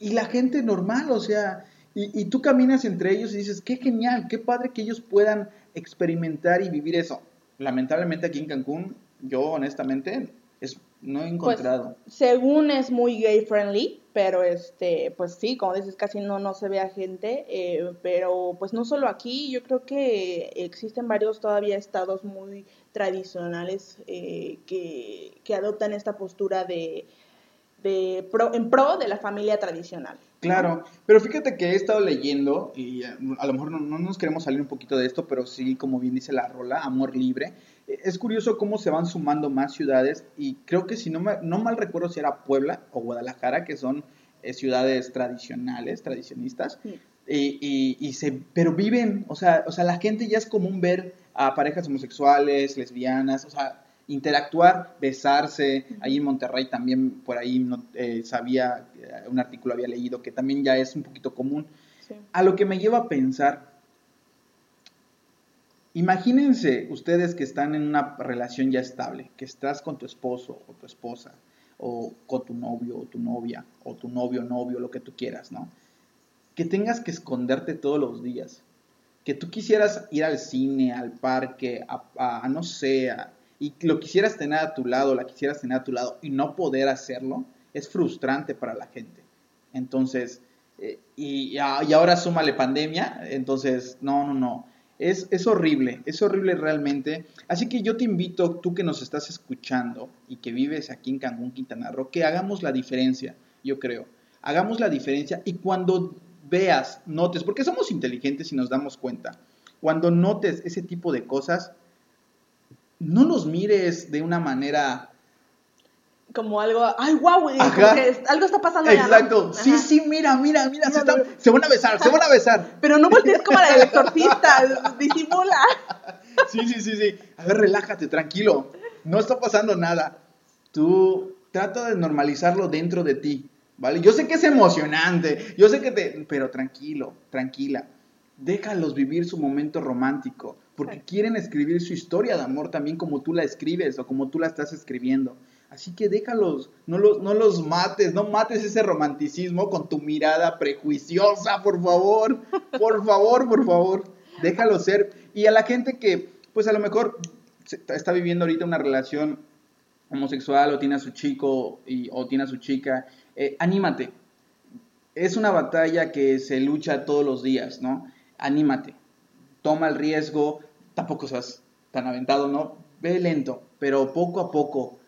[0.00, 3.76] y la gente normal, o sea, y, y tú caminas entre ellos y dices, qué
[3.76, 7.20] genial, qué padre que ellos puedan experimentar y vivir eso.
[7.58, 10.28] Lamentablemente aquí en Cancún, yo honestamente,
[10.60, 11.96] es, no he encontrado.
[12.06, 16.68] Según es muy gay friendly, pero este, pues sí, como dices, casi no, no se
[16.68, 21.76] ve a gente, eh, pero pues no solo aquí, yo creo que existen varios todavía
[21.76, 27.06] estados muy tradicionales eh, que, que adoptan esta postura de,
[27.82, 30.18] de pro, en pro de la familia tradicional.
[30.40, 34.18] Claro, pero fíjate que he estado leyendo, y a a lo mejor no, no nos
[34.18, 37.54] queremos salir un poquito de esto, pero sí, como bien dice la rola, amor libre.
[37.88, 41.38] Eh, Es curioso cómo se van sumando más ciudades y creo que si no, me-
[41.42, 44.04] no mal recuerdo si era Puebla o Guadalajara, que son
[44.44, 47.00] eh, ciudades tradicionales, tradicionistas, Sí.
[47.26, 50.80] y, y- y se, pero viven, o sea, o sea, la gente ya es común
[50.80, 55.86] ver a parejas homosexuales, lesbianas, o sea, interactuar, besarse.
[56.00, 60.32] Ahí en Monterrey también, por ahí no, eh, sabía, eh, un artículo había leído que
[60.32, 61.66] también ya es un poquito común.
[62.06, 62.14] Sí.
[62.32, 63.68] A lo que me lleva a pensar,
[65.94, 70.72] imagínense ustedes que están en una relación ya estable, que estás con tu esposo o
[70.72, 71.32] tu esposa,
[71.78, 75.52] o con tu novio o tu novia, o tu novio novio, lo que tú quieras,
[75.52, 75.68] ¿no?
[76.54, 78.62] Que tengas que esconderte todos los días,
[79.24, 83.74] que tú quisieras ir al cine, al parque, a, a- a no sé, a- y
[83.80, 86.88] lo quisieras tener a tu lado, la quisieras tener a tu lado y no poder
[86.88, 87.44] hacerlo,
[87.74, 89.22] es frustrante para la gente.
[89.72, 90.40] Entonces,
[90.78, 94.66] eh, y, y a- y ahora súmale pandemia, entonces, no, no, no.
[94.98, 97.24] Es, es horrible, es horrible realmente.
[97.46, 101.18] Así que yo te invito, tú que nos estás escuchando y que vives aquí en
[101.20, 104.06] Cancún, Quintana Roo, que hagamos la diferencia, yo creo.
[104.42, 106.14] Hagamos la diferencia y cuando
[106.50, 109.32] veas, notes, porque somos inteligentes y nos damos cuenta,
[109.80, 111.72] cuando notes ese tipo de cosas,
[113.00, 115.10] no los mires de una manera
[116.34, 117.94] Como algo, ay, wow, Ajá.
[118.28, 119.14] algo está pasando allá, ¿no?
[119.14, 119.52] Exacto.
[119.54, 120.84] Sí, sí, mira, mira, mira.
[120.90, 121.40] Se, Mira, están- mira.
[121.40, 122.66] se van a besar, se van a besar.
[122.80, 125.56] Pero no voltees como la del exorcista, disimula.
[126.50, 127.18] Sí, sí, sí, sí.
[127.38, 128.72] A ver, relájate, tranquilo.
[129.04, 130.18] No está pasando nada.
[130.70, 134.00] Tú trata de normalizarlo dentro de ti, ¿vale?
[134.02, 136.26] Yo sé que es emocionante, yo sé que te...
[136.28, 137.86] Pero tranquilo, tranquila.
[138.36, 143.34] Déjalos vivir su momento romántico, porque quieren escribir su historia de amor también como tú
[143.34, 145.36] la escribes o como tú la estás escribiendo.
[145.70, 150.56] Así que déjalos, no los, no los mates, no mates ese romanticismo con tu mirada
[150.56, 152.38] prejuiciosa, por favor,
[152.78, 154.04] por favor, por favor,
[154.40, 155.12] déjalo ser.
[155.34, 157.18] Y a la gente que, pues a lo mejor
[157.88, 159.40] está viviendo ahorita una relación
[160.10, 164.12] homosexual o tiene a su chico y, o tiene a su chica, eh, anímate.
[165.16, 168.06] Es una batalla que se lucha todos los días, ¿no?
[168.38, 168.94] Anímate.
[169.60, 170.60] Toma el riesgo,
[170.98, 172.74] tampoco seas tan aventado, ¿no?
[173.00, 174.98] Ve lento, pero poco a poco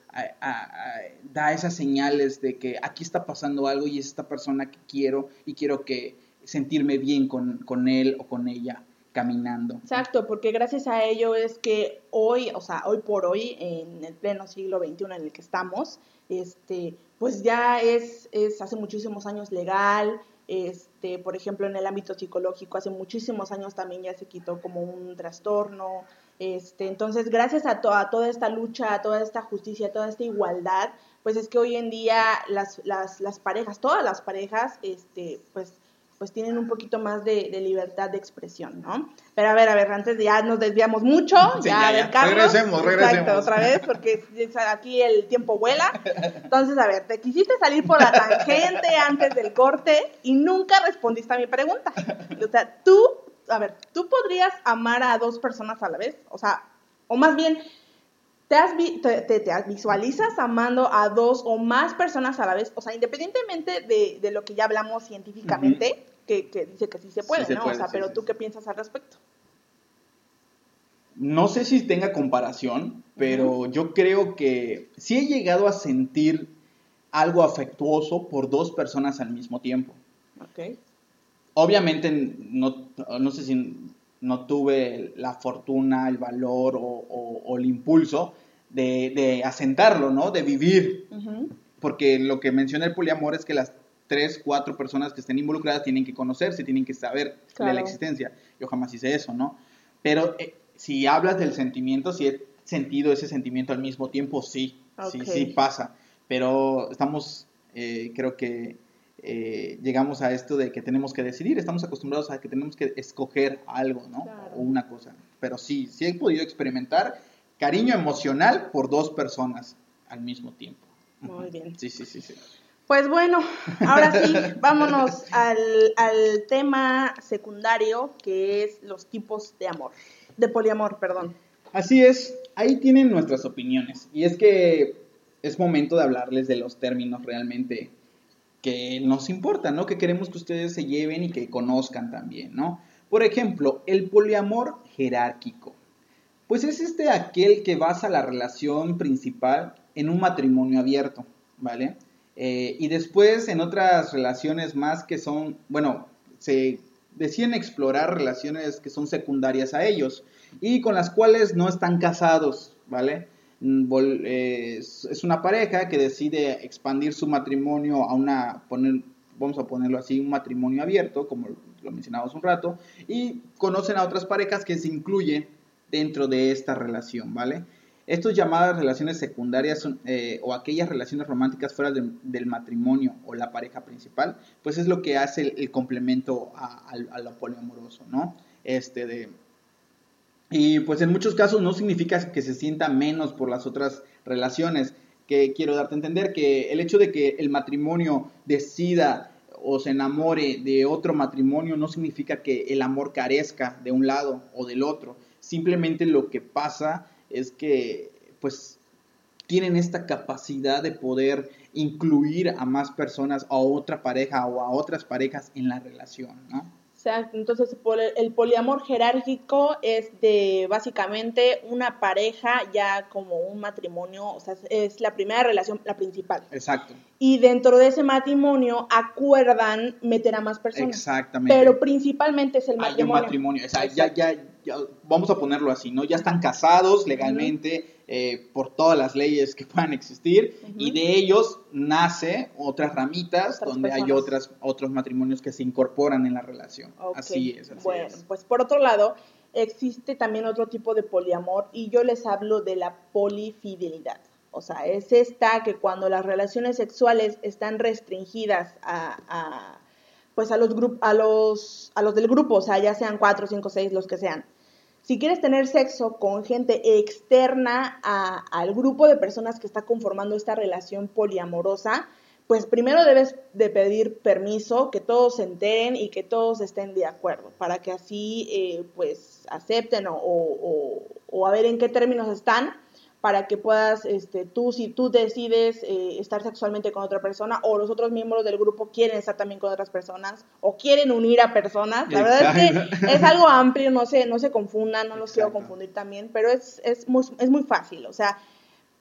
[1.32, 5.30] da esas señales de que aquí está pasando algo y es esta persona que quiero
[5.46, 6.14] y quiero que
[6.44, 8.84] sentirme bien con, con él o con ella.
[9.12, 9.74] caminando.
[9.82, 14.14] Exacto, porque gracias a ello es que hoy, o sea, hoy por hoy, en el
[14.14, 19.50] pleno siglo XXI en el que estamos, este, pues ya es, es hace muchísimos años
[19.50, 20.20] legal,
[21.00, 24.82] este, por ejemplo, en el ámbito psicológico, hace muchísimos años también ya se quitó como
[24.82, 26.04] un trastorno.
[26.38, 30.24] Este, entonces, gracias a, a toda esta lucha, a toda esta justicia, a toda esta
[30.24, 30.90] igualdad,
[31.22, 35.79] pues es que hoy en día las, las, las parejas, todas las parejas, este, pues
[36.20, 39.08] pues tienen un poquito más de, libertad de expresión, ¿no?
[39.34, 42.34] Pero a ver, a ver, antes ya nos desviamos mucho, ya, a ver, Carlos.
[42.34, 43.20] Regresemos, regresemos.
[43.20, 44.22] Exacto, otra vez, porque
[44.68, 45.90] aquí el tiempo vuela.
[46.04, 51.32] Entonces, a ver, te quisiste salir por la tangente antes del corte y nunca respondiste
[51.32, 51.90] a mi pregunta.
[51.96, 53.02] O sea, tú,
[53.48, 56.16] a ver, ¿tú podrías amar a dos personas a la vez?
[56.28, 56.64] O sea,
[57.08, 57.62] o más bien,
[59.00, 63.80] te, te, visualizas amando a dos o más personas a la vez, o sea, independientemente
[63.82, 67.64] de, lo que ya hablamos científicamente, que, dice que sí se puede, ¿no?
[67.64, 69.16] o sea, pero tú qué piensas al respecto.
[71.16, 76.48] No sé si tenga comparación, pero yo creo que sí he llegado a sentir
[77.10, 79.92] algo afectuoso por dos personas al mismo tiempo.
[80.40, 80.76] Ok.
[81.54, 88.34] Obviamente, no, no sé si no tuve la fortuna, el valor o, el impulso
[88.70, 90.30] de, asentarlo, ¿no?
[90.30, 91.08] De vivir.
[91.80, 93.72] Porque lo que menciona el poliamor es que las
[94.10, 98.32] tres, cuatro personas que estén involucradas tienen que conocerse, tienen que saber de la existencia.
[98.58, 99.56] Yo jamás hice eso, ¿no?
[100.02, 104.80] Pero eh, si hablas del sentimiento, si he sentido ese sentimiento al mismo tiempo, sí,
[105.12, 105.94] sí, sí pasa.
[106.26, 108.78] Pero estamos, eh, creo que
[109.22, 112.92] eh, llegamos a esto de que tenemos que decidir, estamos acostumbrados a que tenemos que
[112.96, 114.26] escoger algo, ¿no?
[114.56, 115.14] O una cosa.
[115.38, 117.22] Pero sí, sí he podido experimentar
[117.60, 119.76] cariño emocional por dos personas
[120.08, 120.84] al mismo tiempo.
[121.20, 121.78] Muy bien.
[121.78, 122.34] Sí, sí, sí, sí.
[122.90, 123.38] Pues bueno,
[123.86, 125.56] ahora sí, vámonos al,
[125.94, 129.92] al tema secundario, que es los tipos de amor,
[130.36, 131.36] de poliamor, perdón.
[131.72, 134.08] Así es, ahí tienen nuestras opiniones.
[134.12, 134.96] Y es que
[135.40, 137.92] es momento de hablarles de los términos realmente
[138.60, 139.86] que nos importa, ¿no?
[139.86, 142.80] Que queremos que ustedes se lleven y que conozcan también, ¿no?
[143.08, 145.76] Por ejemplo, el poliamor jerárquico.
[146.48, 151.24] Pues es este aquel que basa la relación principal en un matrimonio abierto,
[151.58, 151.96] ¿vale?
[152.36, 156.08] Eh, y después en otras relaciones más que son, bueno,
[156.38, 156.78] se
[157.16, 160.24] deciden explorar relaciones que son secundarias a ellos
[160.60, 163.28] y con las cuales no están casados, ¿vale?
[163.60, 163.92] Mm,
[164.24, 169.02] es una pareja que decide expandir su matrimonio a una, poner,
[169.38, 171.48] vamos a ponerlo así, un matrimonio abierto, como
[171.82, 175.46] lo mencionamos un rato, y conocen a otras parejas que se incluyen
[175.90, 177.64] dentro de esta relación, ¿vale?
[178.10, 183.84] Estas llamadas relaciones secundarias eh, o aquellas relaciones románticas fuera del matrimonio o la pareja
[183.84, 186.92] principal, pues es lo que hace el, complemento a,
[187.38, 188.34] poliamoroso, ¿no?
[188.64, 189.28] Este de,
[190.50, 194.92] y pues en muchos casos no significa que se sienta menos por las otras relaciones,
[195.28, 199.30] que quiero darte a entender que el hecho de que el matrimonio decida
[199.62, 204.42] o se enamore de otro matrimonio no significa que el amor carezca de un lado
[204.52, 205.16] o del otro.
[205.38, 208.10] Simplemente lo que pasa es que
[208.40, 208.78] pues
[209.46, 215.04] tienen esta capacidad de poder incluir a más personas, a otra pareja o a otras
[215.04, 216.80] parejas en la relación, ¿no?
[217.32, 217.76] entonces
[218.16, 225.00] el poliamor jerárquico es de básicamente una pareja ya como un matrimonio, o sea, es
[225.00, 226.42] la primera relación, la principal.
[226.50, 226.94] Exacto.
[227.18, 230.96] Y dentro de ese matrimonio acuerdan meter a más personas.
[230.96, 231.54] Exactamente.
[231.54, 233.14] Pero principalmente es el matrimonio.
[233.14, 234.34] Hay un matrimonio, o sea, ya, ya,
[235.04, 236.04] vamos a ponerlo así, ¿no?
[236.04, 241.60] Ya están casados legalmente eh, por todas las leyes que puedan existir y de ellos
[241.72, 246.92] nace otras ramitas donde hay otras, otros matrimonios que se incorporan en la relación.
[247.14, 247.72] Así es.
[247.82, 249.14] bueno, pues por otro lado,
[249.52, 254.20] existe también otro tipo de poliamor y yo les hablo de la polifidelidad.
[254.52, 259.78] O sea, es esta que cuando las relaciones sexuales están restringidas a,
[260.34, 263.68] pues a los, a, los, a los del grupo, o sea, ya sean cuatro, cinco,
[263.68, 264.44] seis, los que sean,
[265.02, 270.54] si quieres tener sexo con gente externa al grupo de personas que está conformando esta
[270.54, 272.08] relación poliamorosa,
[272.46, 277.06] pues primero debes de pedir permiso, que todos se enteren y que todos estén de
[277.06, 282.74] acuerdo, para que así eh, pues acepten o, o, a ver en qué términos están
[283.20, 287.76] para que puedas, este, tú, si tú decides eh, estar sexualmente con otra persona o
[287.76, 291.52] los otros miembros del grupo quieren estar también con otras personas o quieren unir a
[291.52, 292.10] personas.
[292.10, 295.52] La verdad es que es algo amplio, no se, no se confundan, no los quiero
[295.52, 298.06] confundir también, pero es, es, muy, es muy fácil.
[298.06, 298.38] O sea,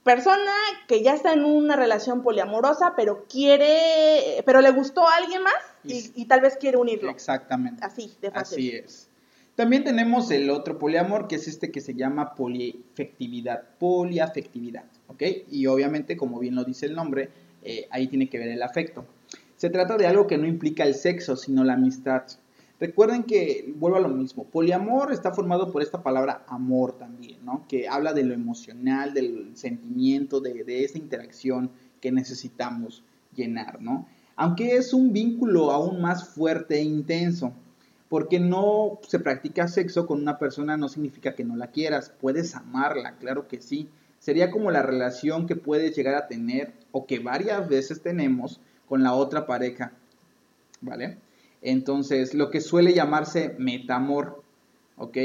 [0.03, 0.51] persona
[0.87, 5.53] que ya está en una relación poliamorosa, pero quiere, pero le gustó a alguien más
[5.85, 7.09] y, y tal vez quiere unirlo.
[7.09, 7.85] Exactamente.
[7.85, 8.57] Así, de fácil.
[8.57, 9.08] Así es.
[9.59, 13.61] También tenemos el otro poliamor, que es este que se llama poliafectividad.
[13.77, 15.21] Poliafectividad, ¿ok?
[15.51, 17.29] Y obviamente, como bien lo dice el nombre,
[17.61, 19.03] eh, ahí tiene que ver el afecto.
[19.57, 22.23] Se trata de algo que no implica el sexo, sino la amistad.
[22.79, 27.65] Recuerden que, vuelvo a lo mismo, poliamor está formado por esta palabra amor también, ¿no?
[27.67, 33.03] Que habla de lo emocional, del sentimiento, de, de esa interacción que necesitamos
[33.35, 34.07] llenar, ¿no?
[34.37, 37.51] Aunque es un vínculo aún más fuerte e intenso,
[38.09, 42.55] porque no se practica sexo con una persona no significa que no la quieras, puedes
[42.55, 43.87] amarla, claro que sí.
[44.17, 49.03] Sería como la relación que puedes llegar a tener o que varias veces tenemos con
[49.03, 49.93] la otra pareja,
[50.81, 51.19] ¿vale?
[51.61, 54.43] Entonces, lo que suele llamarse metamor,
[54.97, 55.17] ¿ok?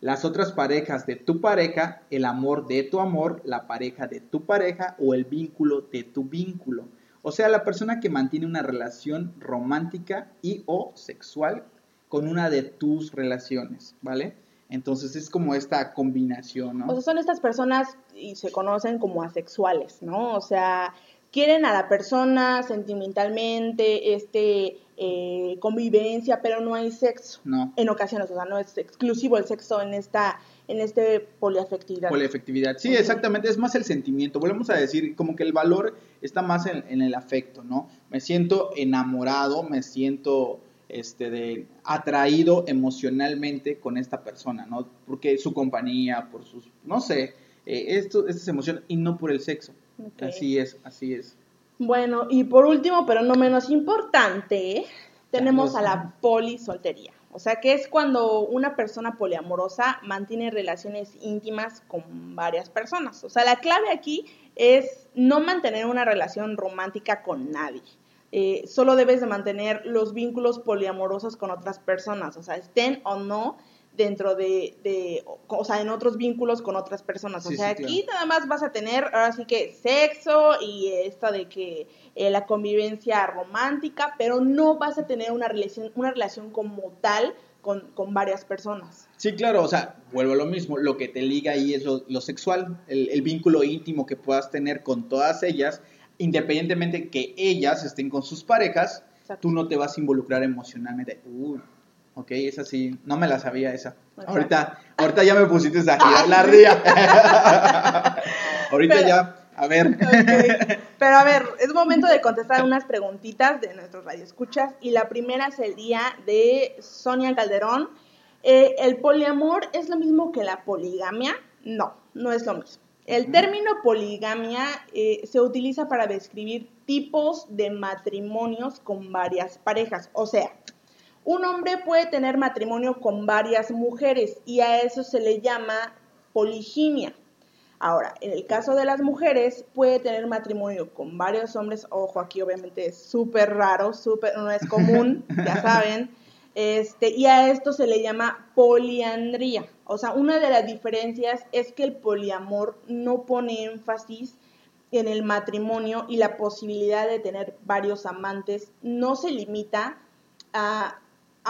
[0.00, 4.46] Las otras parejas de tu pareja, el amor de tu amor, la pareja de tu
[4.46, 6.88] pareja o el vínculo de tu vínculo.
[7.22, 11.64] O sea, la persona que mantiene una relación romántica y o sexual
[12.10, 14.34] con una de tus relaciones, ¿vale?
[14.68, 16.88] Entonces es como esta combinación, ¿no?
[16.88, 20.34] O sea, son estas personas y se conocen como asexuales, ¿no?
[20.34, 20.92] O sea,
[21.30, 27.40] quieren a la persona sentimentalmente, este, eh, convivencia, pero no hay sexo.
[27.44, 27.72] No.
[27.76, 32.08] En ocasiones, o sea, no es exclusivo el sexo en esta, en este poliafectividad.
[32.08, 32.76] Poliafectividad.
[32.78, 34.40] Sí, exactamente, es más el sentimiento.
[34.40, 37.88] Volvemos a decir, como que el valor está más en, en el afecto, ¿no?
[38.10, 40.58] Me siento enamorado, me siento
[40.92, 44.88] este, de, atraído emocionalmente con esta persona, ¿no?
[45.06, 47.34] Porque su compañía, por sus, no sé,
[47.66, 49.72] eh, esto, estas emociones y no por el sexo.
[50.20, 51.36] Así es, así es.
[51.78, 54.84] Bueno, y por último, pero no menos importante,
[55.30, 57.12] tenemos a la polisoltería.
[57.32, 63.22] O sea, que es cuando una persona poliamorosa mantiene relaciones íntimas con varias personas.
[63.22, 64.26] O sea, la clave aquí
[64.56, 67.82] es no mantener una relación romántica con nadie.
[68.32, 73.16] Eh, solo debes de mantener los vínculos poliamorosos con otras personas, o sea, estén o
[73.16, 73.58] no
[73.96, 77.44] dentro de, de o sea, en otros vínculos con otras personas.
[77.44, 80.92] O Sí, sea, sí, aquí nada más vas a tener, ahora sí que sexo y
[81.04, 86.12] esta de que eh, la convivencia romántica, pero no vas a tener una relación, una
[86.12, 89.08] relación como tal con, con varias personas.
[89.16, 92.04] Sí, claro, o sea, vuelvo a lo mismo, lo que te liga ahí es lo,
[92.08, 95.82] lo sexual, el, el vínculo íntimo que puedas tener con todas ellas,
[96.20, 99.48] independientemente que ellas estén con sus parejas, Exacto.
[99.48, 101.20] tú no te vas a involucrar emocionalmente.
[101.26, 101.60] Uy,
[102.14, 103.96] ok, esa sí, no me la sabía esa.
[104.12, 104.32] Exacto.
[104.32, 106.72] Ahorita, ahorita ya me pusiste a girar la ría.
[108.70, 109.96] ahorita Pero- ya, a ver.
[110.98, 114.74] Pero a ver, es momento de contestar unas preguntitas de nuestros radioescuchas.
[114.80, 117.88] Y la primera es el día de Sonia Calderón.
[118.42, 121.34] Eh, ¿El poliamor es lo mismo que la poligamia?
[121.64, 122.82] No, no es lo mismo.
[123.06, 130.10] El término poligamia eh, se utiliza para describir tipos de matrimonios con varias parejas.
[130.12, 130.52] O sea,
[131.24, 135.94] un hombre puede tener matrimonio con varias mujeres y a eso se le llama
[136.32, 137.14] poliginia.
[137.78, 141.86] Ahora, en el caso de las mujeres, puede tener matrimonio con varios hombres.
[141.90, 146.10] Ojo, aquí obviamente es súper raro, súper, no es común, ya saben.
[146.54, 149.66] Este, y a esto se le llama poliandría.
[149.84, 154.36] O sea, una de las diferencias es que el poliamor no pone énfasis
[154.90, 159.98] en el matrimonio y la posibilidad de tener varios amantes no se limita
[160.52, 161.00] a,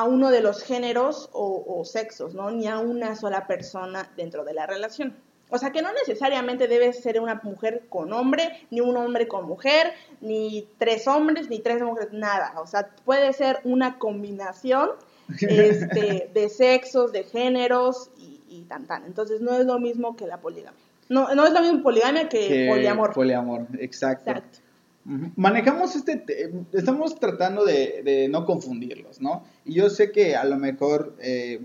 [0.07, 2.51] uno de los géneros o, o sexos, ¿no?
[2.51, 5.17] Ni a una sola persona dentro de la relación.
[5.51, 9.47] O sea que no necesariamente debe ser una mujer con hombre, ni un hombre con
[9.47, 12.55] mujer, ni tres hombres, ni tres mujeres, nada.
[12.61, 14.91] O sea, puede ser una combinación
[15.41, 19.05] este, de sexos, de géneros y, y tan tan.
[19.05, 20.81] Entonces no es lo mismo que la poligamia.
[21.09, 23.13] No, no es lo mismo poligamia que, Que poliamor.
[23.13, 24.31] Poliamor, exacto.
[24.31, 24.60] Exacto.
[25.05, 29.45] Manejamos este, te- estamos tratando de, no confundirlos, ¿no?
[29.65, 31.59] Y yo sé que a lo mejor, eh,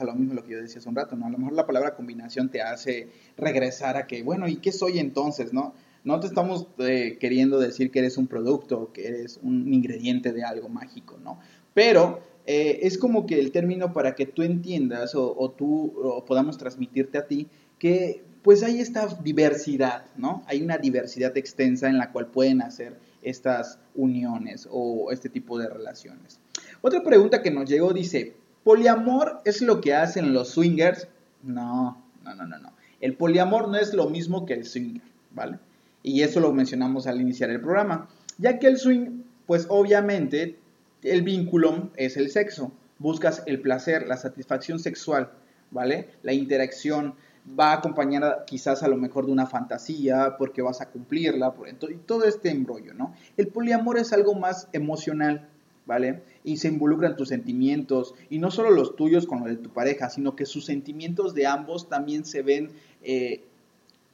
[0.00, 1.26] a lo mismo lo que yo decía hace un rato, ¿no?
[1.26, 4.98] A lo mejor la palabra combinación te hace regresar a que, bueno, ¿y qué soy
[4.98, 5.72] entonces, no?
[6.02, 10.42] No te estamos eh, queriendo decir que eres un producto, que eres un ingrediente de
[10.42, 11.38] algo mágico, ¿no?
[11.74, 16.24] Pero eh, es como que el término para que tú entiendas o, o tú o
[16.24, 17.46] podamos transmitirte a ti
[17.78, 20.42] que pues hay esta diversidad, ¿no?
[20.46, 25.68] Hay una diversidad extensa en la cual pueden hacer estas uniones o este tipo de
[25.68, 26.40] relaciones.
[26.80, 28.34] Otra pregunta que nos llegó dice,
[28.64, 31.08] ¿poliamor es lo que hacen los swingers?
[31.42, 32.72] No, no, no, no, no.
[33.00, 35.58] El poliamor no es lo mismo que el swinger, ¿vale?
[36.02, 40.58] Y eso lo mencionamos al iniciar el programa, ya que el swing, pues obviamente
[41.02, 45.30] el vínculo es el sexo, buscas el placer, la satisfacción sexual,
[45.70, 46.08] ¿vale?
[46.22, 47.14] La interacción
[47.58, 51.96] va acompañada quizás a lo mejor de una fantasía, porque vas a cumplirla, por, y
[52.06, 53.14] todo este embrollo, ¿no?
[53.36, 55.48] El poliamor es algo más emocional,
[55.86, 56.22] ¿vale?
[56.44, 60.10] Y se involucran tus sentimientos, y no solo los tuyos con los de tu pareja,
[60.10, 62.70] sino que sus sentimientos de ambos también se ven
[63.02, 63.42] eh,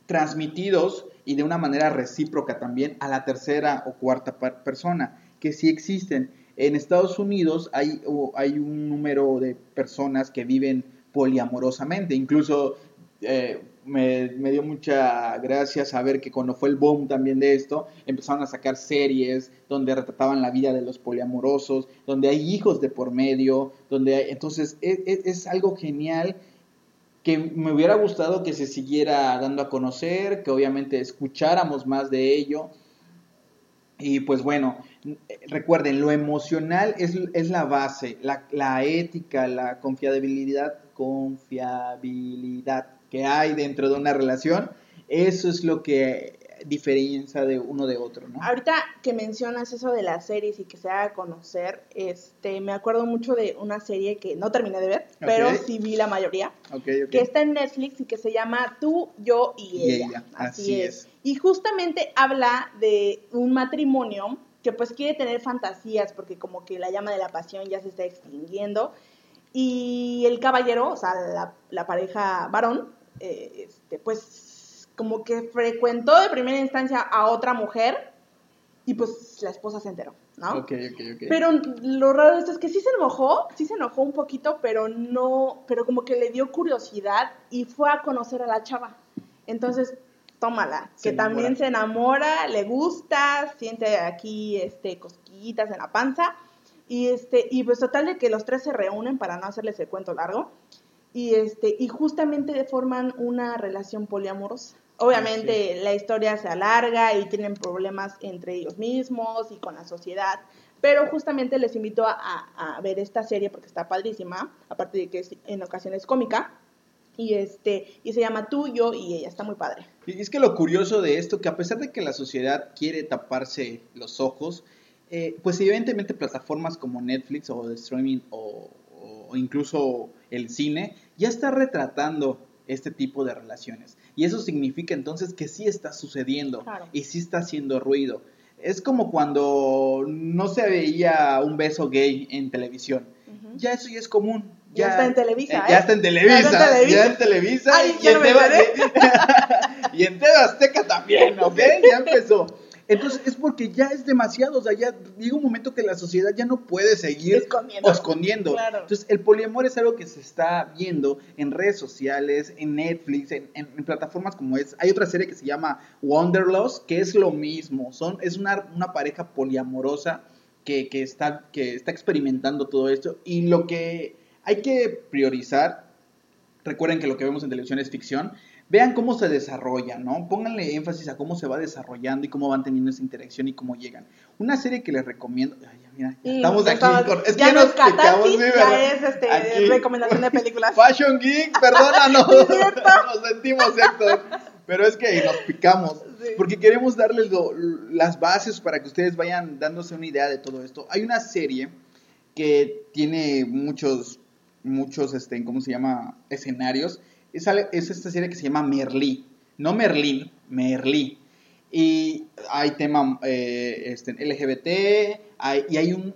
[0.07, 5.69] transmitidos y de una manera recíproca también a la tercera o cuarta persona, que sí
[5.69, 6.31] existen.
[6.57, 8.01] En Estados Unidos hay,
[8.35, 12.77] hay un número de personas que viven poliamorosamente, incluso
[13.23, 18.43] eh, me, dio mucha gracia saber que cuando fue el boom también de esto, empezaron
[18.43, 23.11] a sacar series donde retrataban la vida de los poliamorosos, donde hay hijos de por
[23.11, 26.37] medio, donde entonces es, es algo genial
[27.23, 32.37] que me hubiera gustado que se siguiera dando a conocer, que obviamente escucháramos más de
[32.37, 32.71] ello.
[33.99, 34.77] Y pues bueno,
[35.49, 43.55] recuerden, lo emocional es, es la base, la, la, ética, la confiabilidad, confiabilidad que hay
[43.55, 44.71] dentro de una relación,
[45.09, 48.43] eso es lo que diferencia de uno de otro, ¿no?
[48.43, 53.05] Ahorita que mencionas eso de las series y que se haga conocer, este, me acuerdo
[53.05, 56.53] mucho de una serie que no terminé de ver, pero sí vi la mayoría,
[56.85, 60.25] que está en Netflix y que se llama Tú, yo y, ella.
[60.35, 61.09] Así, es.
[61.23, 66.91] Y justamente habla de un matrimonio que pues quiere tener fantasías porque como que la
[66.91, 68.93] llama de la pasión ya se está extinguiendo
[69.59, 76.31] y el caballero, o sea, la, pareja varón, eh, este, pues como que frecuentó de
[76.31, 78.13] primera instancia a otra mujer
[78.87, 80.59] y pues la esposa se enteró, ¿no?
[80.59, 81.23] Ok, ok, ok.
[81.29, 81.51] Pero
[81.83, 84.89] lo raro de esto es que sí se enojó, sí se enojó un poquito, pero
[84.89, 88.97] no, pero como que le dio curiosidad y fue a conocer a la chava.
[89.47, 89.95] Entonces,
[90.39, 96.37] tómala, que también se enamora, le gusta, siente aquí este cosquillitas en la panza
[96.89, 99.89] y este y pues total de que los tres se reúnen para no hacerles el
[99.89, 100.53] cuento largo
[101.17, 104.77] y este y justamente forman una relación poliamorosa.
[104.99, 110.41] Obviamente la historia se alarga y tienen problemas entre ellos mismos y con la sociedad,
[110.83, 115.35] pero justamente les invito a, ver esta serie porque está padrísima, aparte de que es
[115.47, 116.53] en ocasiones cómica,
[117.17, 119.87] y este y se llama Tuyo y ella está muy padre.
[120.05, 123.03] Y es que lo curioso de esto, que a pesar de que la sociedad quiere
[123.05, 124.65] taparse los ojos,
[125.11, 128.69] eh, pues evidentemente plataformas como Netflix o de streaming o,
[129.29, 133.97] o incluso el cine ya está retratando este tipo de relaciones.
[134.17, 138.23] Y eso significa entonces que sí está sucediendo y sí está haciendo ruido.
[138.59, 143.07] Es como cuando no se veía un beso gay en televisión.
[143.57, 144.51] Ya eso ya es común.
[144.75, 145.65] Ya, está en Televisa.
[145.69, 146.87] Ya, está en Televisa.
[146.87, 147.73] Ya en Televisa.
[148.03, 148.19] y, en
[149.95, 151.57] y en TV Azteca también, ¿ok?
[151.57, 152.47] Ya empezó.
[152.89, 156.31] Entonces es porque ya es demasiado, o sea, ya llega un momento que la sociedad
[156.37, 158.57] ya no puede seguir escondiendo.
[158.73, 163.67] Entonces el poliamor es algo que se está viendo en redes sociales, en Netflix, en,
[163.85, 164.77] plataformas como es.
[164.79, 168.93] Hay otra serie que se llama Wanderlust, que es lo mismo, son, es una, una
[168.93, 170.23] pareja poliamorosa
[170.65, 175.91] que, que, está, que está experimentando todo esto y lo que hay que priorizar,
[176.65, 178.33] recuerden que lo que vemos en televisión es ficción,
[178.69, 180.29] vean cómo se desarrolla, ¿no?
[180.29, 183.77] Pónganle énfasis a cómo se va desarrollando y cómo van teniendo esa interacción y cómo
[183.77, 184.07] llegan.
[184.39, 185.57] Una serie que les recomiendo.
[185.69, 186.85] Ay, mira, estamos aquí.
[187.27, 190.75] es ya que nos explicamos, ya es este, recomendación de películas.
[190.75, 192.27] Fashion Geek, perdónanos.
[193.15, 194.23] nos sentimos, Héctor.
[194.67, 196.03] Pero es que nos picamos.
[196.37, 197.31] Porque queremos darles
[197.91, 200.89] las bases para que ustedes vayan dándose una idea de todo esto.
[200.91, 201.69] Hay una serie
[202.35, 204.19] que tiene muchos,
[204.65, 206.19] muchos, este, ¿cómo se llama?
[206.31, 207.01] Escenarios
[207.37, 209.25] es, esta serie que se llama Merlí.
[209.59, 211.19] No Merlín, Merlí.
[211.71, 215.21] Y hay tema eh, este, LGBT,
[215.69, 216.15] y hay un,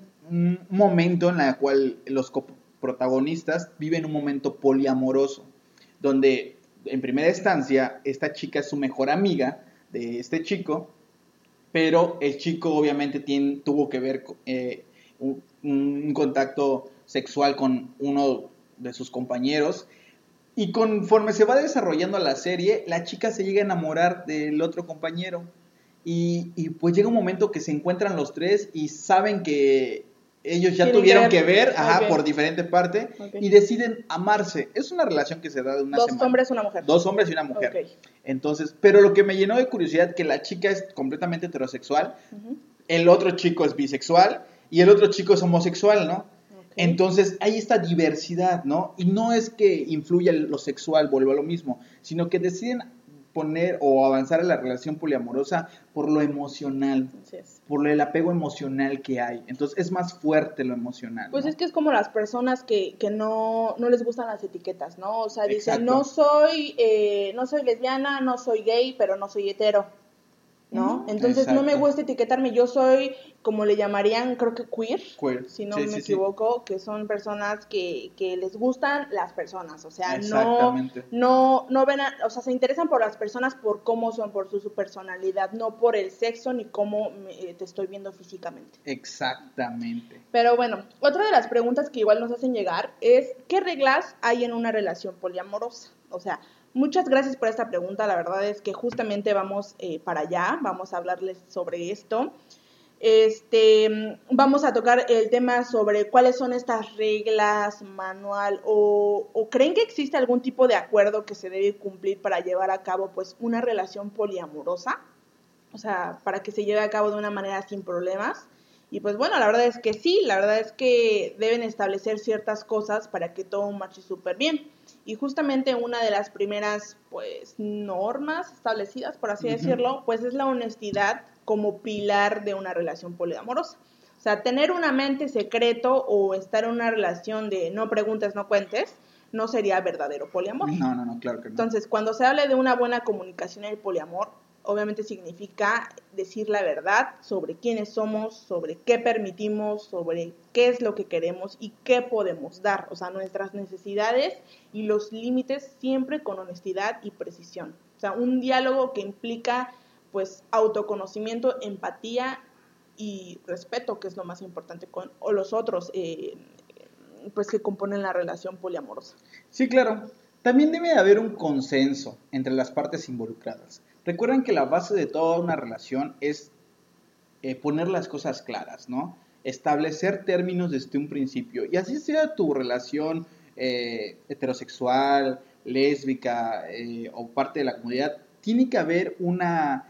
[0.71, 2.33] momento en el cual los
[2.81, 5.45] protagonistas viven un momento poliamoroso,
[6.01, 10.89] donde en primera instancia esta chica es su mejor amiga de este chico,
[11.73, 14.85] pero el chico obviamente tiene, tuvo que ver eh,
[15.19, 19.89] un contacto sexual con uno de sus compañeros
[20.57, 24.87] y conforme se va desarrollando la serie, la chica se llega a enamorar del otro
[24.87, 25.45] compañero.
[26.05, 30.07] Y, pues llega un momento que se encuentran los tres y saben que
[30.43, 34.71] ellos ya tuvieron que ver, ajá, por diferente parte y deciden amarse.
[34.75, 36.85] Es una relación que se da de una Dos hombres y una mujer.
[36.87, 37.87] Dos hombres y una mujer.
[38.25, 42.17] Entonces, pero lo que me llenó de curiosidad que la chica es completamente heterosexual,
[42.89, 46.25] el otro chico es bisexual y el otro chico es homosexual, ¿no?
[46.77, 48.95] Entonces hay esta diversidad, ¿no?
[48.97, 52.83] Y no es que influya lo sexual, vuelvo a lo mismo, sino que deciden
[53.33, 57.09] poner o avanzar en la relación poliamorosa por lo emocional,
[57.69, 59.43] por el apego emocional que hay.
[59.47, 61.31] Entonces es más fuerte lo emocional.
[61.31, 64.99] Pues es que es como las personas que, que no, no les gustan las etiquetas,
[64.99, 65.21] ¿no?
[65.21, 69.51] O sea, dicen, no soy, eh, no soy lesbiana, no soy gay, pero no soy
[69.51, 69.87] hetero.
[70.71, 71.05] ¿No?
[71.09, 75.49] Entonces no me gusta etiquetarme, yo soy, como le llamarían, creo que queer, Queer.
[75.51, 76.13] si no Sí, me sí, sí.
[76.13, 80.73] equivoco, que son personas que, que les gustan las personas, o sea, no,
[81.11, 84.49] no, no ven, a- o sea, se interesan por las personas por cómo son, por
[84.51, 88.79] su, su personalidad, no por el sexo ni cómo me- eh, te estoy viendo físicamente.
[88.85, 90.21] Exactamente.
[90.31, 94.45] Pero bueno, otra de las preguntas que igual nos hacen llegar es, ¿qué reglas hay
[94.45, 95.91] en una relación poliamorosa?
[96.11, 96.41] O sea,
[96.75, 100.93] muchas gracias por esta pregunta, la verdad es que justamente vamos eh, para allá, vamos
[100.93, 102.33] a hablarles sobre esto.
[103.01, 109.73] Este, vamos a tocar el tema sobre cuáles son estas reglas, manual, o, o creen
[109.73, 113.37] que existe algún tipo de acuerdo que se debe cumplir para llevar a cabo pues
[113.41, 115.01] una relación poliamorosa,
[115.73, 118.47] o sea, para que se lleve a cabo de una manera sin problemas.
[118.91, 122.65] Y pues bueno, la verdad es que sí, la verdad es que deben establecer ciertas
[122.65, 124.71] cosas para que todo marche súper bien.
[125.11, 130.47] Y justamente una de las primeras, pues, normas establecidas, por así decirlo, pues es la
[130.47, 133.77] honestidad como pilar de una relación poliamorosa.
[134.17, 138.47] O sea, tener un amante secreto o estar en una relación de no preguntes, no
[138.47, 138.95] cuentes,
[139.33, 140.71] no sería verdadero poliamor.
[140.73, 141.55] No, no, no, claro que no.
[141.55, 144.31] Entonces, cuando se habla de una buena comunicación en el poliamor,
[144.63, 150.95] obviamente significa decir la verdad sobre quiénes somos, sobre qué permitimos, sobre qué es lo
[150.95, 154.35] que queremos y qué podemos dar, o sea, nuestras necesidades
[154.73, 157.75] y los límites siempre con honestidad y precisión.
[157.97, 159.73] O sea, un diálogo que implica
[160.13, 162.41] pues autoconocimiento, empatía
[162.97, 166.35] y respeto, que es lo más importante con o los otros eh,
[167.35, 169.17] pues que componen la relación poliamorosa.
[169.51, 170.11] Sí, claro.
[170.43, 173.83] También debe haber un consenso entre las partes involucradas.
[174.05, 176.53] Recuerden que la base de toda una relación es
[177.43, 179.17] eh, poner las cosas claras, ¿no?
[179.45, 181.65] Establecer términos desde un principio.
[181.71, 183.27] Y así sea tu relación
[183.57, 189.87] eh, heterosexual, lésbica eh, o parte de la comunidad, tiene que haber una,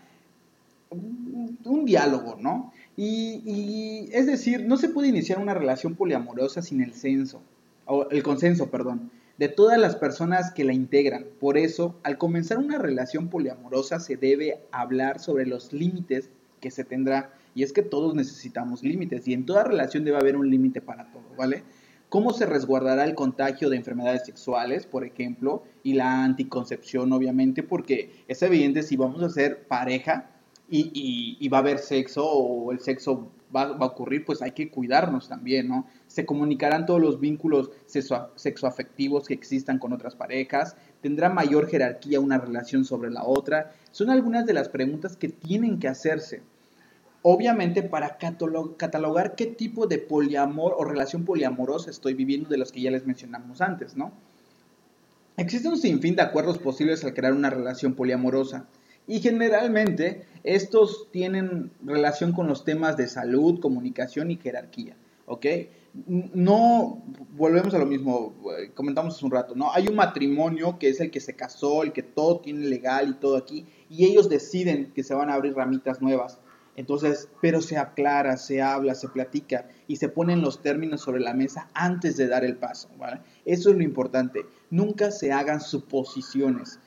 [0.90, 2.72] un, diálogo, ¿no?
[2.96, 7.42] Y, y, es decir, no se puede iniciar una relación poliamorosa sin el censo,
[7.86, 9.11] o el consenso, perdón,
[9.41, 11.24] de todas las personas que la integran.
[11.41, 16.28] Por eso, al comenzar una relación poliamorosa se debe hablar sobre los límites
[16.61, 17.32] que se tendrá.
[17.55, 21.11] Y es que todos necesitamos límites y en toda relación debe haber un límite para
[21.11, 21.62] todo, ¿vale?
[22.11, 27.62] ¿Cómo se resguardará el contagio de enfermedades sexuales, por ejemplo, y la anticoncepción, obviamente?
[27.62, 30.30] Porque es evidente si vamos a ser pareja,
[30.70, 34.52] y, y, y, va a haber sexo o el sexo va, a ocurrir, pues hay
[34.52, 35.86] que cuidarnos también, ¿no?
[36.06, 42.20] Se comunicarán todos los vínculos sexo, sexoafectivos que existan con otras parejas, tendrá mayor jerarquía
[42.20, 43.72] una relación sobre la otra.
[43.90, 46.42] Son algunas de las preguntas que tienen que hacerse.
[47.22, 52.80] Obviamente para catalogar qué tipo de poliamor o relación poliamorosa estoy viviendo de los que
[52.80, 54.12] ya les mencionamos antes, ¿no?
[55.36, 58.66] Existe un sinfín de acuerdos posibles al crear una relación poliamorosa.
[59.11, 64.96] Y generalmente estos tienen relación con los temas de salud, comunicación y jerarquía,
[65.26, 65.46] ¿ok?
[66.32, 67.02] No,
[67.36, 68.32] volvemos a lo mismo,
[68.72, 69.72] comentamos hace un rato, ¿no?
[69.72, 73.14] Hay un matrimonio que es el que se casó, el que todo tiene legal y
[73.14, 76.38] todo aquí, y ellos deciden que se van a abrir ramitas nuevas.
[76.76, 81.34] Entonces, pero se aclara, se habla, se platica y se ponen los términos sobre la
[81.34, 83.22] mesa antes de dar el paso, ¿vale?
[83.44, 84.46] Eso es lo importante.
[84.70, 86.78] Nunca se hagan suposiciones.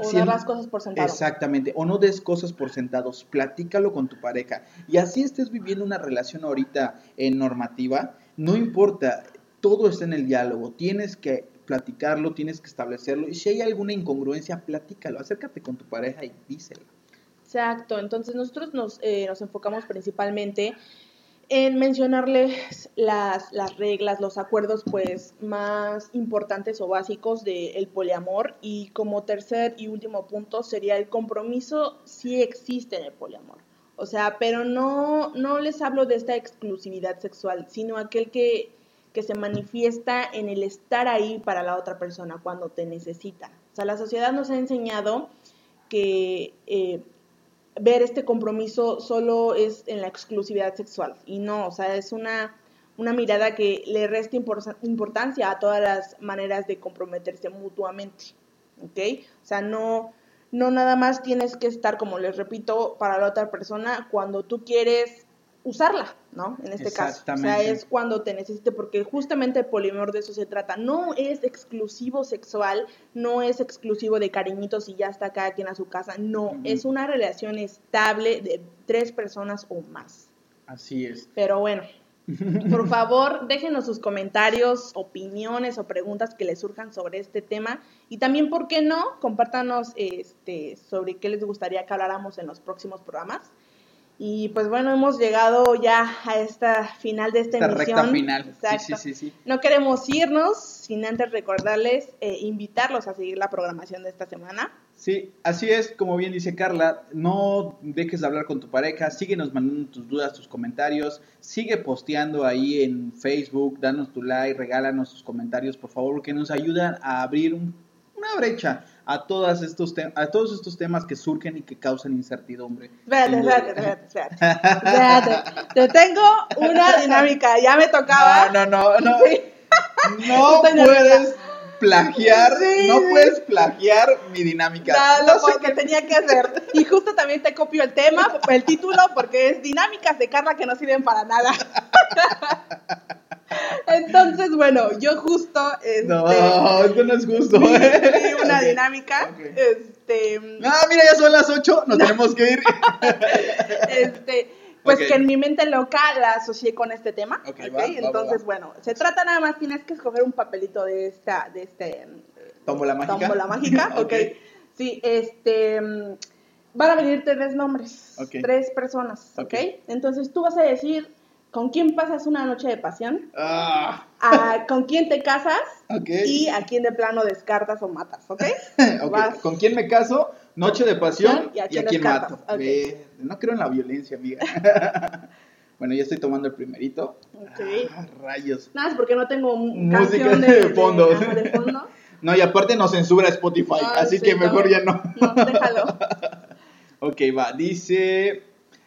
[0.00, 1.06] O dar las cosas por sentado.
[1.06, 4.62] Exactamente, o no des cosas por sentados, platícalo con tu pareja.
[4.88, 9.24] Y así estés viviendo una relación ahorita en normativa, no importa,
[9.60, 13.92] todo está en el diálogo, tienes que platicarlo, tienes que establecerlo, y si hay alguna
[13.92, 16.82] incongruencia, platícalo, acércate con tu pareja y díselo.
[17.44, 20.74] Exacto, entonces nosotros nos, eh, nos enfocamos principalmente
[21.54, 28.88] en mencionarles las, las reglas, los acuerdos pues más importantes o básicos del poliamor y
[28.94, 33.58] como tercer y último punto sería el compromiso si existe en el poliamor.
[33.96, 38.70] O sea, pero no, no les hablo de esta exclusividad sexual, sino aquel que,
[39.12, 43.52] que se manifiesta en el estar ahí para la otra persona cuando te necesita.
[43.74, 45.28] O sea, la sociedad nos ha enseñado
[45.90, 47.02] que eh,
[47.80, 52.54] ver este compromiso solo es en la exclusividad sexual y no, o sea, es una,
[52.96, 58.34] una mirada que le resta impor importancia a todas las maneras de comprometerse mutuamente,
[58.82, 59.24] ¿ok?
[59.42, 60.12] O sea, no,
[60.50, 64.64] no nada más tienes que estar, como les repito, para la otra persona cuando tú
[64.64, 65.26] quieres
[65.64, 66.56] usarla, ¿no?
[66.64, 67.22] En este caso.
[67.32, 70.76] O sea, es cuando te necesite, porque justamente el poliamor de eso se trata.
[70.76, 75.74] No es exclusivo sexual, no es exclusivo de cariñitos y ya está cada quien a
[75.74, 76.14] su casa.
[76.18, 76.60] No, uh -huh.
[76.64, 80.28] es una relación estable de tres personas o más.
[80.66, 81.28] Así es.
[81.34, 81.82] Pero bueno.
[82.70, 87.82] Por favor, déjenos sus comentarios, opiniones o preguntas que les surjan sobre este tema.
[88.08, 89.18] Y también, ¿por qué no?
[89.20, 93.50] Compártanos este, sobre qué les gustaría que habláramos en los próximos programas.
[94.24, 97.96] Y pues bueno, hemos llegado ya a esta final de esta, Esta emisión.
[97.98, 98.40] recta final.
[98.50, 98.96] Exacto.
[98.96, 99.32] sí, sí, sí.
[99.44, 104.70] No queremos irnos sin antes recordarles, eh, invitarlos a seguir la programación de esta semana.
[104.94, 109.52] Sí, así es, como bien dice Carla, no dejes de hablar con tu pareja, síguenos
[109.52, 115.24] mandando tus dudas, tus comentarios, sigue posteando ahí en Facebook, danos tu like, regálanos tus
[115.24, 117.74] comentarios, por favor, que nos ayudan a abrir un-
[118.16, 122.90] una brecha a, todas estos a todos estos temas que surgen y que causan incertidumbre.
[123.04, 124.34] Espérate, espérate, espérate, espérate.
[124.88, 125.74] Espérate.
[125.74, 126.22] Te tengo
[126.56, 128.50] una dinámica, ya me tocaba.
[128.50, 129.18] No, no, no, no.
[129.26, 129.40] Sí.
[130.26, 131.34] No puedes
[131.78, 133.06] plagiar, Sí, no sí.
[133.10, 134.94] puedes plagiar mi dinámica.
[135.26, 136.68] No lo sé que tenía que hacer.
[136.72, 140.66] Y justo también te copio el tema, el título, porque es dinámicas de Carla que
[140.66, 141.50] no sirven para nada.
[143.92, 146.28] Entonces, bueno, yo justo este, No,
[146.84, 147.58] esto no es justo.
[147.60, 148.34] vi, ¿eh?
[148.36, 149.30] vi una dinámica.
[149.56, 152.62] Este, Ah, mira, ya son las 8, nos tenemos que ir.
[153.88, 157.42] este, pues que en mi mente loca la asocié con este tema.
[157.46, 158.44] Ok, va, va, Entonces, va.
[158.46, 162.06] bueno, se trata nada más, tienes que escoger un papelito de esta, de este
[162.64, 163.18] Tómbola mágica.
[163.18, 164.12] tómbola mágica, ok.
[164.76, 165.80] Sí, este,
[166.74, 169.32] van a venir tres nombres, tres personas.
[169.36, 169.54] Ok.
[169.88, 171.08] Entonces tú vas a decir
[171.52, 175.60] con quién pasas una noche de pasión, Ah, a- con quién te casas
[176.24, 178.42] y a quién de plano descartas o matas, ¿ok?
[179.42, 180.30] ¿Con quién me caso?
[180.56, 182.38] Noche de pasión Y a y a quién mato.
[183.18, 184.40] No creo en la violencia, amiga.
[185.78, 187.18] bueno, ya estoy tomando el primerito.
[187.94, 188.70] Ah, rayos.
[188.72, 189.98] Nada más porque no tengo Música
[190.30, 191.10] canción de de, fondo.
[191.12, 191.86] ajá, de fondo.
[192.22, 194.70] No, y aparte nos censura Spotify, Ah, así sí, que mejor no.
[194.70, 195.02] ya no.
[195.20, 195.98] No, déjalo.
[197.00, 198.44] Ok, va, dice...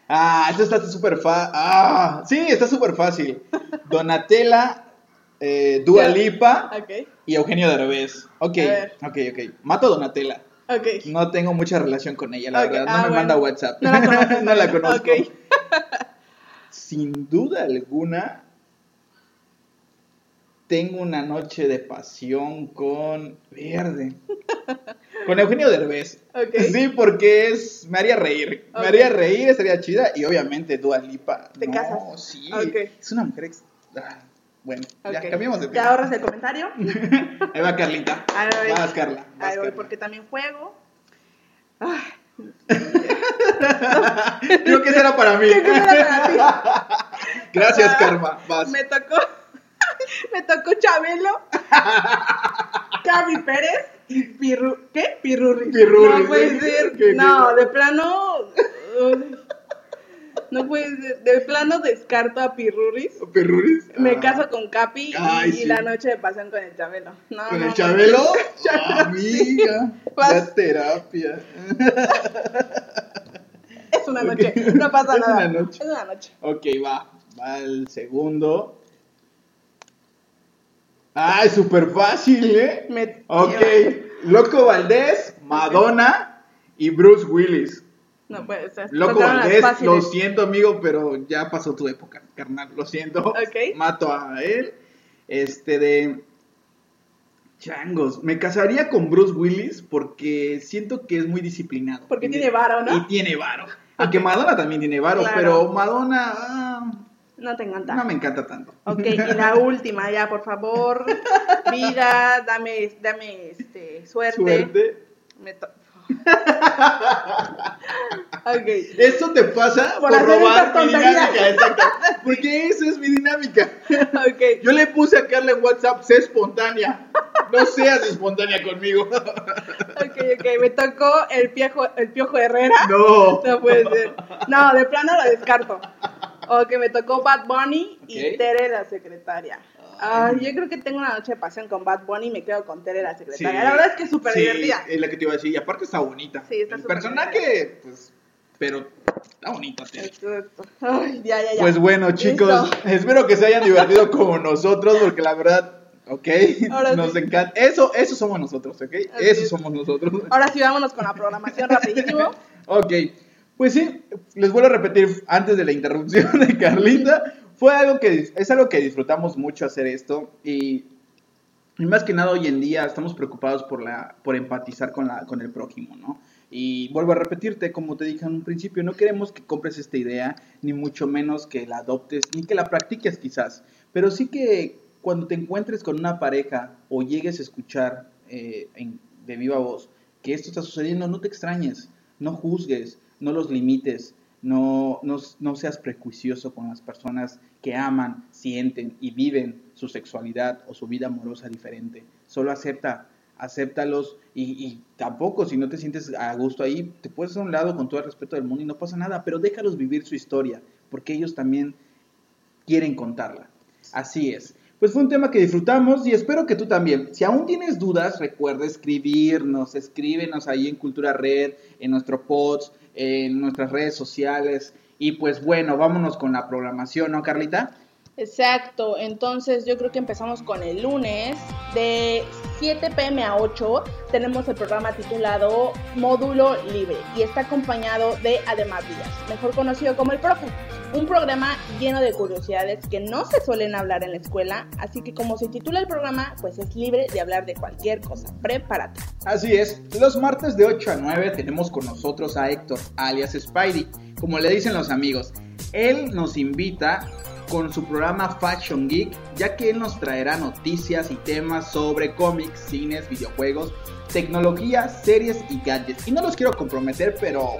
[0.08, 1.50] Ah, esto está súper fácil.
[1.54, 3.42] Ah, sí, está súper fácil.
[3.90, 4.84] Donatella,
[5.40, 6.08] eh, Dua.
[6.08, 6.70] Lipa
[7.26, 8.28] y Eugenio Derbez.
[8.38, 8.58] Ok,
[9.02, 9.54] ok, ok.
[9.62, 10.42] Mato a Donatella.
[10.68, 11.06] ok.
[11.06, 12.84] No tengo mucha relación con ella, la verdad.
[12.86, 13.14] No ah, me bueno.
[13.16, 13.82] manda WhatsApp.
[13.82, 14.42] No la conoces.
[14.42, 15.10] no la conozco.
[16.70, 18.44] Sin duda alguna,
[20.68, 24.14] tengo una noche de pasión con Verde.
[25.24, 26.18] Con Eugenio Derbez.
[26.72, 28.68] Sí, porque es, me haría reír.
[28.78, 30.10] Me haría reír, estaría chida.
[30.14, 31.48] Y obviamente Dua Lipa.
[31.58, 32.24] Te no, casas.
[32.24, 32.50] sí.
[33.00, 33.44] Es una mujer.
[33.44, 33.62] ex-
[33.96, 34.18] ah,
[34.62, 35.88] bueno, ya cambiamos de ¿Te tema.
[35.88, 36.68] ahorras el comentario?
[37.54, 38.24] Ahí va Carlita.
[38.36, 38.70] Ahí voy.
[38.72, 39.24] Vas, Carla.
[39.36, 39.74] vas, Ahí voy, Carla.
[39.76, 40.76] porque también juego.
[41.80, 42.00] Ay,
[44.64, 45.48] Creo que ese era para mí.
[47.52, 48.38] Gracias, Ah, Karma.
[48.48, 48.68] Vas.
[48.68, 49.16] Me tocó,
[50.32, 51.40] me tocó Chabelo,
[53.04, 55.18] Cavi Pérez Pirru, ¿qué?
[55.22, 55.70] Pirurri.
[55.72, 56.92] Pirurri, No puede ser.
[56.96, 58.38] ¿Qué, no, de plano.
[59.00, 59.16] uh,
[60.50, 61.22] no puede ser.
[61.24, 63.12] De plano descarto a Pirurris.
[63.32, 63.86] Perruris.
[63.98, 64.20] Me Ah.
[64.20, 65.64] caso con Capi y- Ay, y, sí.
[65.66, 67.12] la noche de pasión con el Chabelo.
[67.30, 67.74] No, ¿Con no, el.
[67.74, 68.18] Chabelo?
[68.96, 69.92] Amiga.
[70.16, 71.40] La terapia.
[73.92, 75.48] Es una noche, no pasa Es nada.
[75.48, 75.78] una noche.
[75.82, 76.32] Es una noche.
[76.42, 77.10] Ok, va.
[77.38, 78.82] Va el segundo.
[81.18, 82.86] Ay, súper fácil, ¿eh?
[82.90, 83.54] Me- Ok.
[84.24, 86.42] Loco Valdés, Madonna
[86.76, 87.82] y Bruce Willis.
[88.28, 88.88] No puede ser.
[88.92, 92.68] Loco Tocaron las Valdés, lo siento, amigo, pero ya pasó tu época, carnal.
[92.76, 93.20] Lo siento.
[93.30, 93.74] Ok.
[93.76, 94.74] Mato a él.
[95.28, 96.24] Este de.
[97.58, 98.22] Changos.
[98.22, 102.06] Me casaría con Bruce Willis porque siento que es muy disciplinado.
[102.08, 102.94] Porque tiene varo, ¿no?
[102.96, 103.64] Y tiene varo.
[103.96, 105.36] Aunque Madonna también tiene varo, Claro.
[105.36, 106.92] pero Madonna ah,
[107.38, 107.94] No te encanta.
[107.94, 108.74] no me encanta tanto.
[108.84, 111.04] Ok, y la última ya, por favor.
[111.70, 114.36] Vida, dame, dame este, suerte.
[114.36, 115.06] Suerte.
[115.40, 115.68] Me to-
[118.44, 118.68] ok.
[118.98, 121.82] Esto te pasa Por robar mi dinámica, exacto.
[122.24, 123.68] Porque esa es mi dinámica.
[124.14, 124.62] Ok.
[124.62, 127.06] Yo le puse a Carla en WhatsApp, sé espontánea.
[127.52, 129.02] No seas espontánea conmigo.
[129.02, 130.46] Ok, ok.
[130.60, 132.74] Me tocó el piojo, el piojo Herrera.
[132.88, 133.42] No.
[133.44, 134.14] No puede ser.
[134.48, 135.80] No, de plano lo descarto.
[136.62, 138.38] Ok, me tocó Bad Bunny y Ok.
[138.38, 139.58] Tere la secretaria.
[139.98, 142.64] Ay, yo creo que tengo una noche de pasión con Bad Bunny y me quedo
[142.66, 143.64] con Tere la secretaria.
[143.64, 144.84] La verdad es que es súper Sí, divertida.
[144.88, 145.52] Es la que te iba a decir.
[145.52, 146.44] Y aparte está bonita.
[146.48, 148.12] Sí, está El súper personaje, pues.
[148.58, 148.88] Pero
[149.22, 149.84] está bonita.
[149.84, 150.06] Tere.
[150.06, 150.64] Esto, esto.
[150.80, 151.60] Ay, ya, ya, ya.
[151.60, 152.88] Pues bueno, chicos, Listo.
[152.88, 155.78] espero que se hayan divertido como nosotros, porque la verdad,
[156.08, 156.28] ok,
[156.70, 157.18] Ahora nos sí.
[157.18, 157.52] encanta.
[157.54, 158.92] Eso, eso somos nosotros, ok.
[159.14, 159.48] Así Eso es.
[159.48, 160.12] somos nosotros.
[160.30, 162.30] Ahora sí, vámonos con la programación rapidísimo.
[162.68, 162.92] Ok,
[163.56, 164.02] pues sí,
[164.34, 168.68] les vuelvo a repetir antes de la interrupción de Carlita, fue algo que es algo
[168.68, 170.84] que disfrutamos mucho hacer esto y,
[171.78, 175.42] más que nada hoy en día estamos preocupados por la por empatizar con la con
[175.42, 176.18] el prójimo, ¿no?
[176.50, 179.98] Y vuelvo a repetirte, como te dije en un principio, no queremos que compres esta
[179.98, 184.78] idea, ni mucho menos que la adoptes, ni que la practiques quizás, pero sí que
[185.02, 188.68] cuando te encuentres con una pareja o llegues a escuchar eh,
[189.26, 189.90] de viva voz
[190.22, 195.56] que esto está sucediendo, no te extrañes, no juzgues, no los limites, no, no, no,
[195.56, 201.08] seas prejuicioso con las personas que aman, sienten y viven su sexualidad o su vida
[201.08, 202.04] amorosa diferente.
[202.26, 203.08] Solo acepta,
[203.38, 207.74] acéptalos y, tampoco si no te sientes a gusto ahí, te puedes a un lado
[207.76, 210.62] con todo el respeto del mundo y no pasa nada, pero déjalos vivir su historia,
[210.90, 211.74] porque ellos también
[212.66, 213.48] quieren contarla.
[213.92, 214.54] Así es.
[214.78, 217.08] Pues fue un tema que disfrutamos y espero que tú también.
[217.12, 223.40] Si aún tienes dudas, recuerda escribirnos, escríbenos ahí en Cultura Red, en nuestro pods, en
[223.40, 224.74] nuestras redes sociales.
[224.98, 227.76] Y pues bueno, vámonos con la programación, ¿no, Carlita?
[228.18, 231.36] Exacto, entonces yo creo que empezamos con el lunes
[231.74, 232.24] de
[232.58, 238.88] 7 pm a 8 tenemos el programa titulado Módulo Libre y está acompañado de Además
[238.88, 240.46] Díaz, mejor conocido como el Profe,
[240.92, 245.14] un programa lleno de curiosidades que no se suelen hablar en la escuela, así que
[245.14, 249.00] como se titula el programa, pues es libre de hablar de cualquier cosa, prepárate.
[249.24, 253.88] Así es, los martes de 8 a 9 tenemos con nosotros a Héctor, alias Spidey,
[254.20, 255.32] como le dicen los amigos.
[255.72, 257.08] Él nos invita
[257.48, 262.60] con su programa Fashion Geek, ya que él nos traerá noticias y temas sobre cómics,
[262.68, 263.72] cines, videojuegos,
[264.12, 266.08] tecnología, series y gadgets.
[266.08, 267.58] Y no los quiero comprometer, pero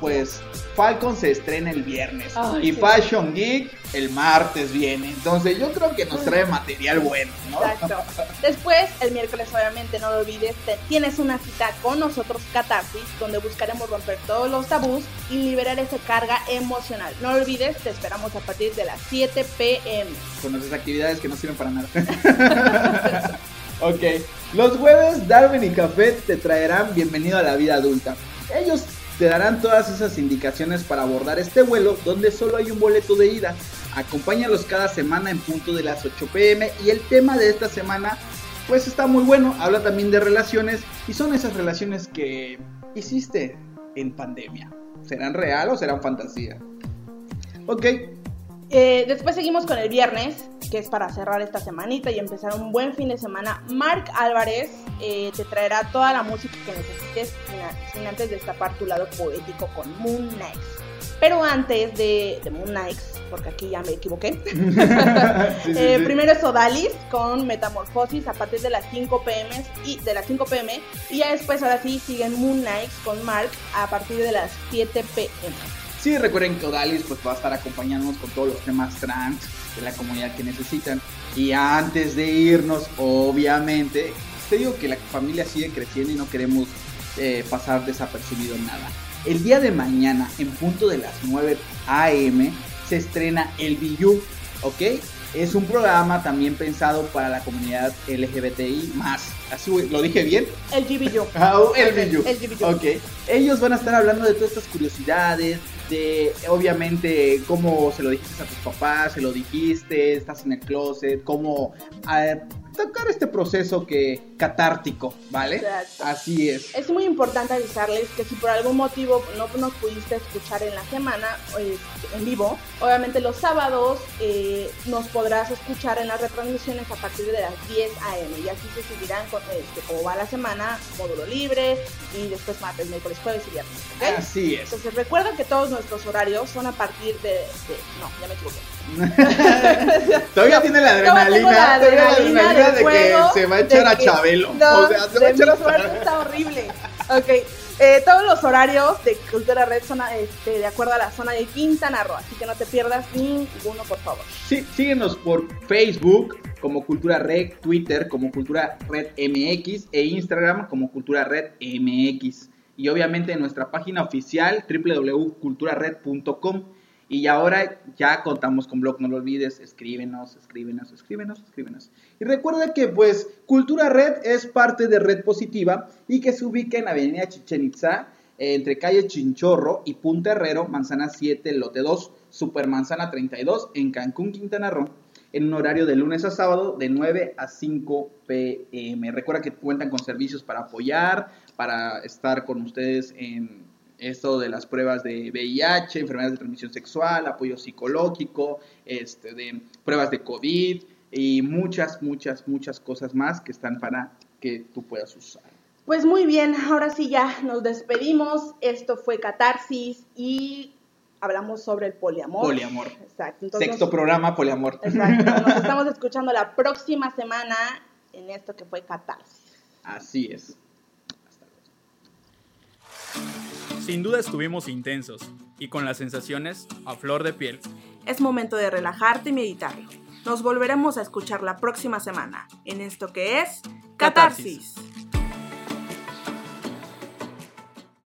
[0.00, 0.40] pues
[0.74, 2.32] Falcon se estrena el viernes
[2.62, 5.08] y Fashion Geek el martes viene.
[5.08, 7.62] Entonces yo creo que nos trae material bueno, ¿no?
[7.64, 8.04] Exacto.
[8.42, 10.54] Después, el miércoles obviamente no lo olvides,
[10.88, 15.96] tienes una cita con nosotros Catarsis, donde buscaremos romper todos los tabús y liberar esa
[15.98, 17.12] carga emocional.
[17.22, 20.10] No lo olvides, te esperamos a partir de las 7 pm.
[20.42, 21.88] Con nuestras actividades que no sirven para nada.
[23.80, 24.02] ok,
[24.54, 28.16] los jueves Darwin y Café te traerán bienvenido a la vida adulta.
[28.54, 28.84] Ellos
[29.18, 33.32] te darán todas esas indicaciones para abordar este vuelo donde solo hay un boleto de
[33.32, 33.54] ida.
[33.96, 38.16] Acompáñalos cada semana en punto de las 8 pm y el tema de esta semana
[38.68, 42.58] pues está muy bueno, habla también de relaciones y son esas relaciones que
[42.94, 43.56] hiciste
[43.96, 44.70] en pandemia.
[45.02, 46.58] ¿Serán real o serán fantasía?
[47.66, 47.86] Ok.
[48.70, 52.70] Eh, después seguimos con el viernes, que es para cerrar esta semanita y empezar un
[52.70, 53.62] buen fin de semana.
[53.68, 57.34] Mark Álvarez eh, te traerá toda la música que necesites
[57.92, 60.82] sin, antes destapar tu lado poético con Moon Knights.
[61.18, 67.46] Pero antes de, Moon Knights, porque aquí ya me equivoqué, eh, primero es Odalis con
[67.46, 71.62] Metamorfosis a partir de las 5 pm y de las 5 pm y ya después
[71.62, 75.77] ahora sí siguen Moon Knights con Mark a partir de las 7 pm.
[76.00, 79.40] Sí, recuerden que Odalis pues, va a estar acompañándonos con todos los temas trans
[79.76, 81.00] de la comunidad que necesitan.
[81.34, 84.12] Y antes de irnos, obviamente,
[84.48, 86.68] te digo que la familia sigue creciendo y no queremos
[87.16, 88.88] eh, pasar desapercibido nada.
[89.24, 92.52] El día de mañana, en punto de las 9 a.m.,
[92.88, 94.22] se estrena El Biyu,
[94.62, 94.82] ¿ok?
[95.34, 99.28] Es un programa también pensado para la comunidad LGBTI más.
[99.52, 100.46] Así lo dije bien.
[100.72, 101.26] El GBU.
[101.34, 102.24] Ah, el GBU.
[102.26, 102.84] El Ok.
[103.26, 105.58] Ellos van a estar hablando de todas estas curiosidades,
[105.88, 110.60] de obviamente cómo se lo dijiste a tus papás, se lo dijiste, estás en el
[110.60, 111.72] closet, cómo
[112.78, 115.62] tocar este proceso que catártico, ¿vale?
[116.02, 116.74] Así es.
[116.74, 120.84] Es muy importante avisarles que si por algún motivo no nos pudiste escuchar en la
[120.84, 121.26] semana
[121.58, 127.26] este, en vivo, obviamente los sábados eh, nos podrás escuchar en las retransmisiones a partir
[127.26, 128.38] de las 10 a.m.
[128.38, 131.78] y así se seguirán con, este, como va la semana, módulo libre
[132.16, 133.74] y después martes, miércoles, jueves y viernes.
[134.16, 134.64] Así es.
[134.64, 137.40] Entonces recuerda que todos nuestros horarios son a partir de,
[138.00, 138.77] no, ya me equivoqué.
[140.34, 144.50] todavía tiene la adrenalina, la adrenalina, de, que se va a echar a Chabelo.
[144.52, 146.68] o sea, se va a echar a Está horrible.
[147.10, 147.28] Ok.
[147.80, 151.44] Eh, todos los horarios de Cultura Red son este, de acuerdo a la zona de
[151.44, 154.24] Quintana Roo, así que no te pierdas ninguno, por favor.
[154.48, 160.90] Sí, síguenos por Facebook como Cultura Red, Twitter como Cultura Red MX e Instagram como
[160.90, 162.50] Cultura Red MX.
[162.76, 166.64] Y obviamente en nuestra página oficial www.culturared.com
[167.08, 171.90] y ahora ya contamos con blog, no lo olvides, escríbenos, escríbenos, escríbenos, escríbenos.
[172.20, 176.78] Y recuerda que pues Cultura Red es parte de Red Positiva y que se ubica
[176.78, 183.10] en Avenida Chichen Itza, entre calle Chinchorro y Punta Herrero, Manzana 7, Lote 2, Supermanzana
[183.10, 184.88] 32, en Cancún, Quintana Roo,
[185.32, 189.10] en un horario de lunes a sábado de 9 a 5 pm.
[189.12, 193.67] Recuerda que cuentan con servicios para apoyar, para estar con ustedes en
[193.98, 200.10] esto de las pruebas de VIH, enfermedades de transmisión sexual, apoyo psicológico, este, de pruebas
[200.10, 205.42] de COVID y muchas, muchas, muchas cosas más que están para que tú puedas usar.
[205.84, 208.54] Pues muy bien, ahora sí ya nos despedimos.
[208.60, 210.74] Esto fue Catarsis y
[211.20, 212.42] hablamos sobre el poliamor.
[212.42, 212.88] Poliamor.
[212.88, 213.46] Exacto.
[213.46, 214.78] Entonces, Sexto programa, poliamor.
[214.82, 215.24] Exacto.
[215.24, 217.56] Nos estamos escuchando la próxima semana
[218.12, 219.44] en esto que fue Catarsis.
[219.82, 220.56] Así es.
[223.88, 227.58] Sin duda estuvimos intensos y con las sensaciones a flor de piel.
[228.04, 229.88] Es momento de relajarte y meditarlo.
[230.26, 233.62] Nos volveremos a escuchar la próxima semana en esto que es
[233.96, 234.74] Catarsis.
[234.74, 234.87] Catarsis.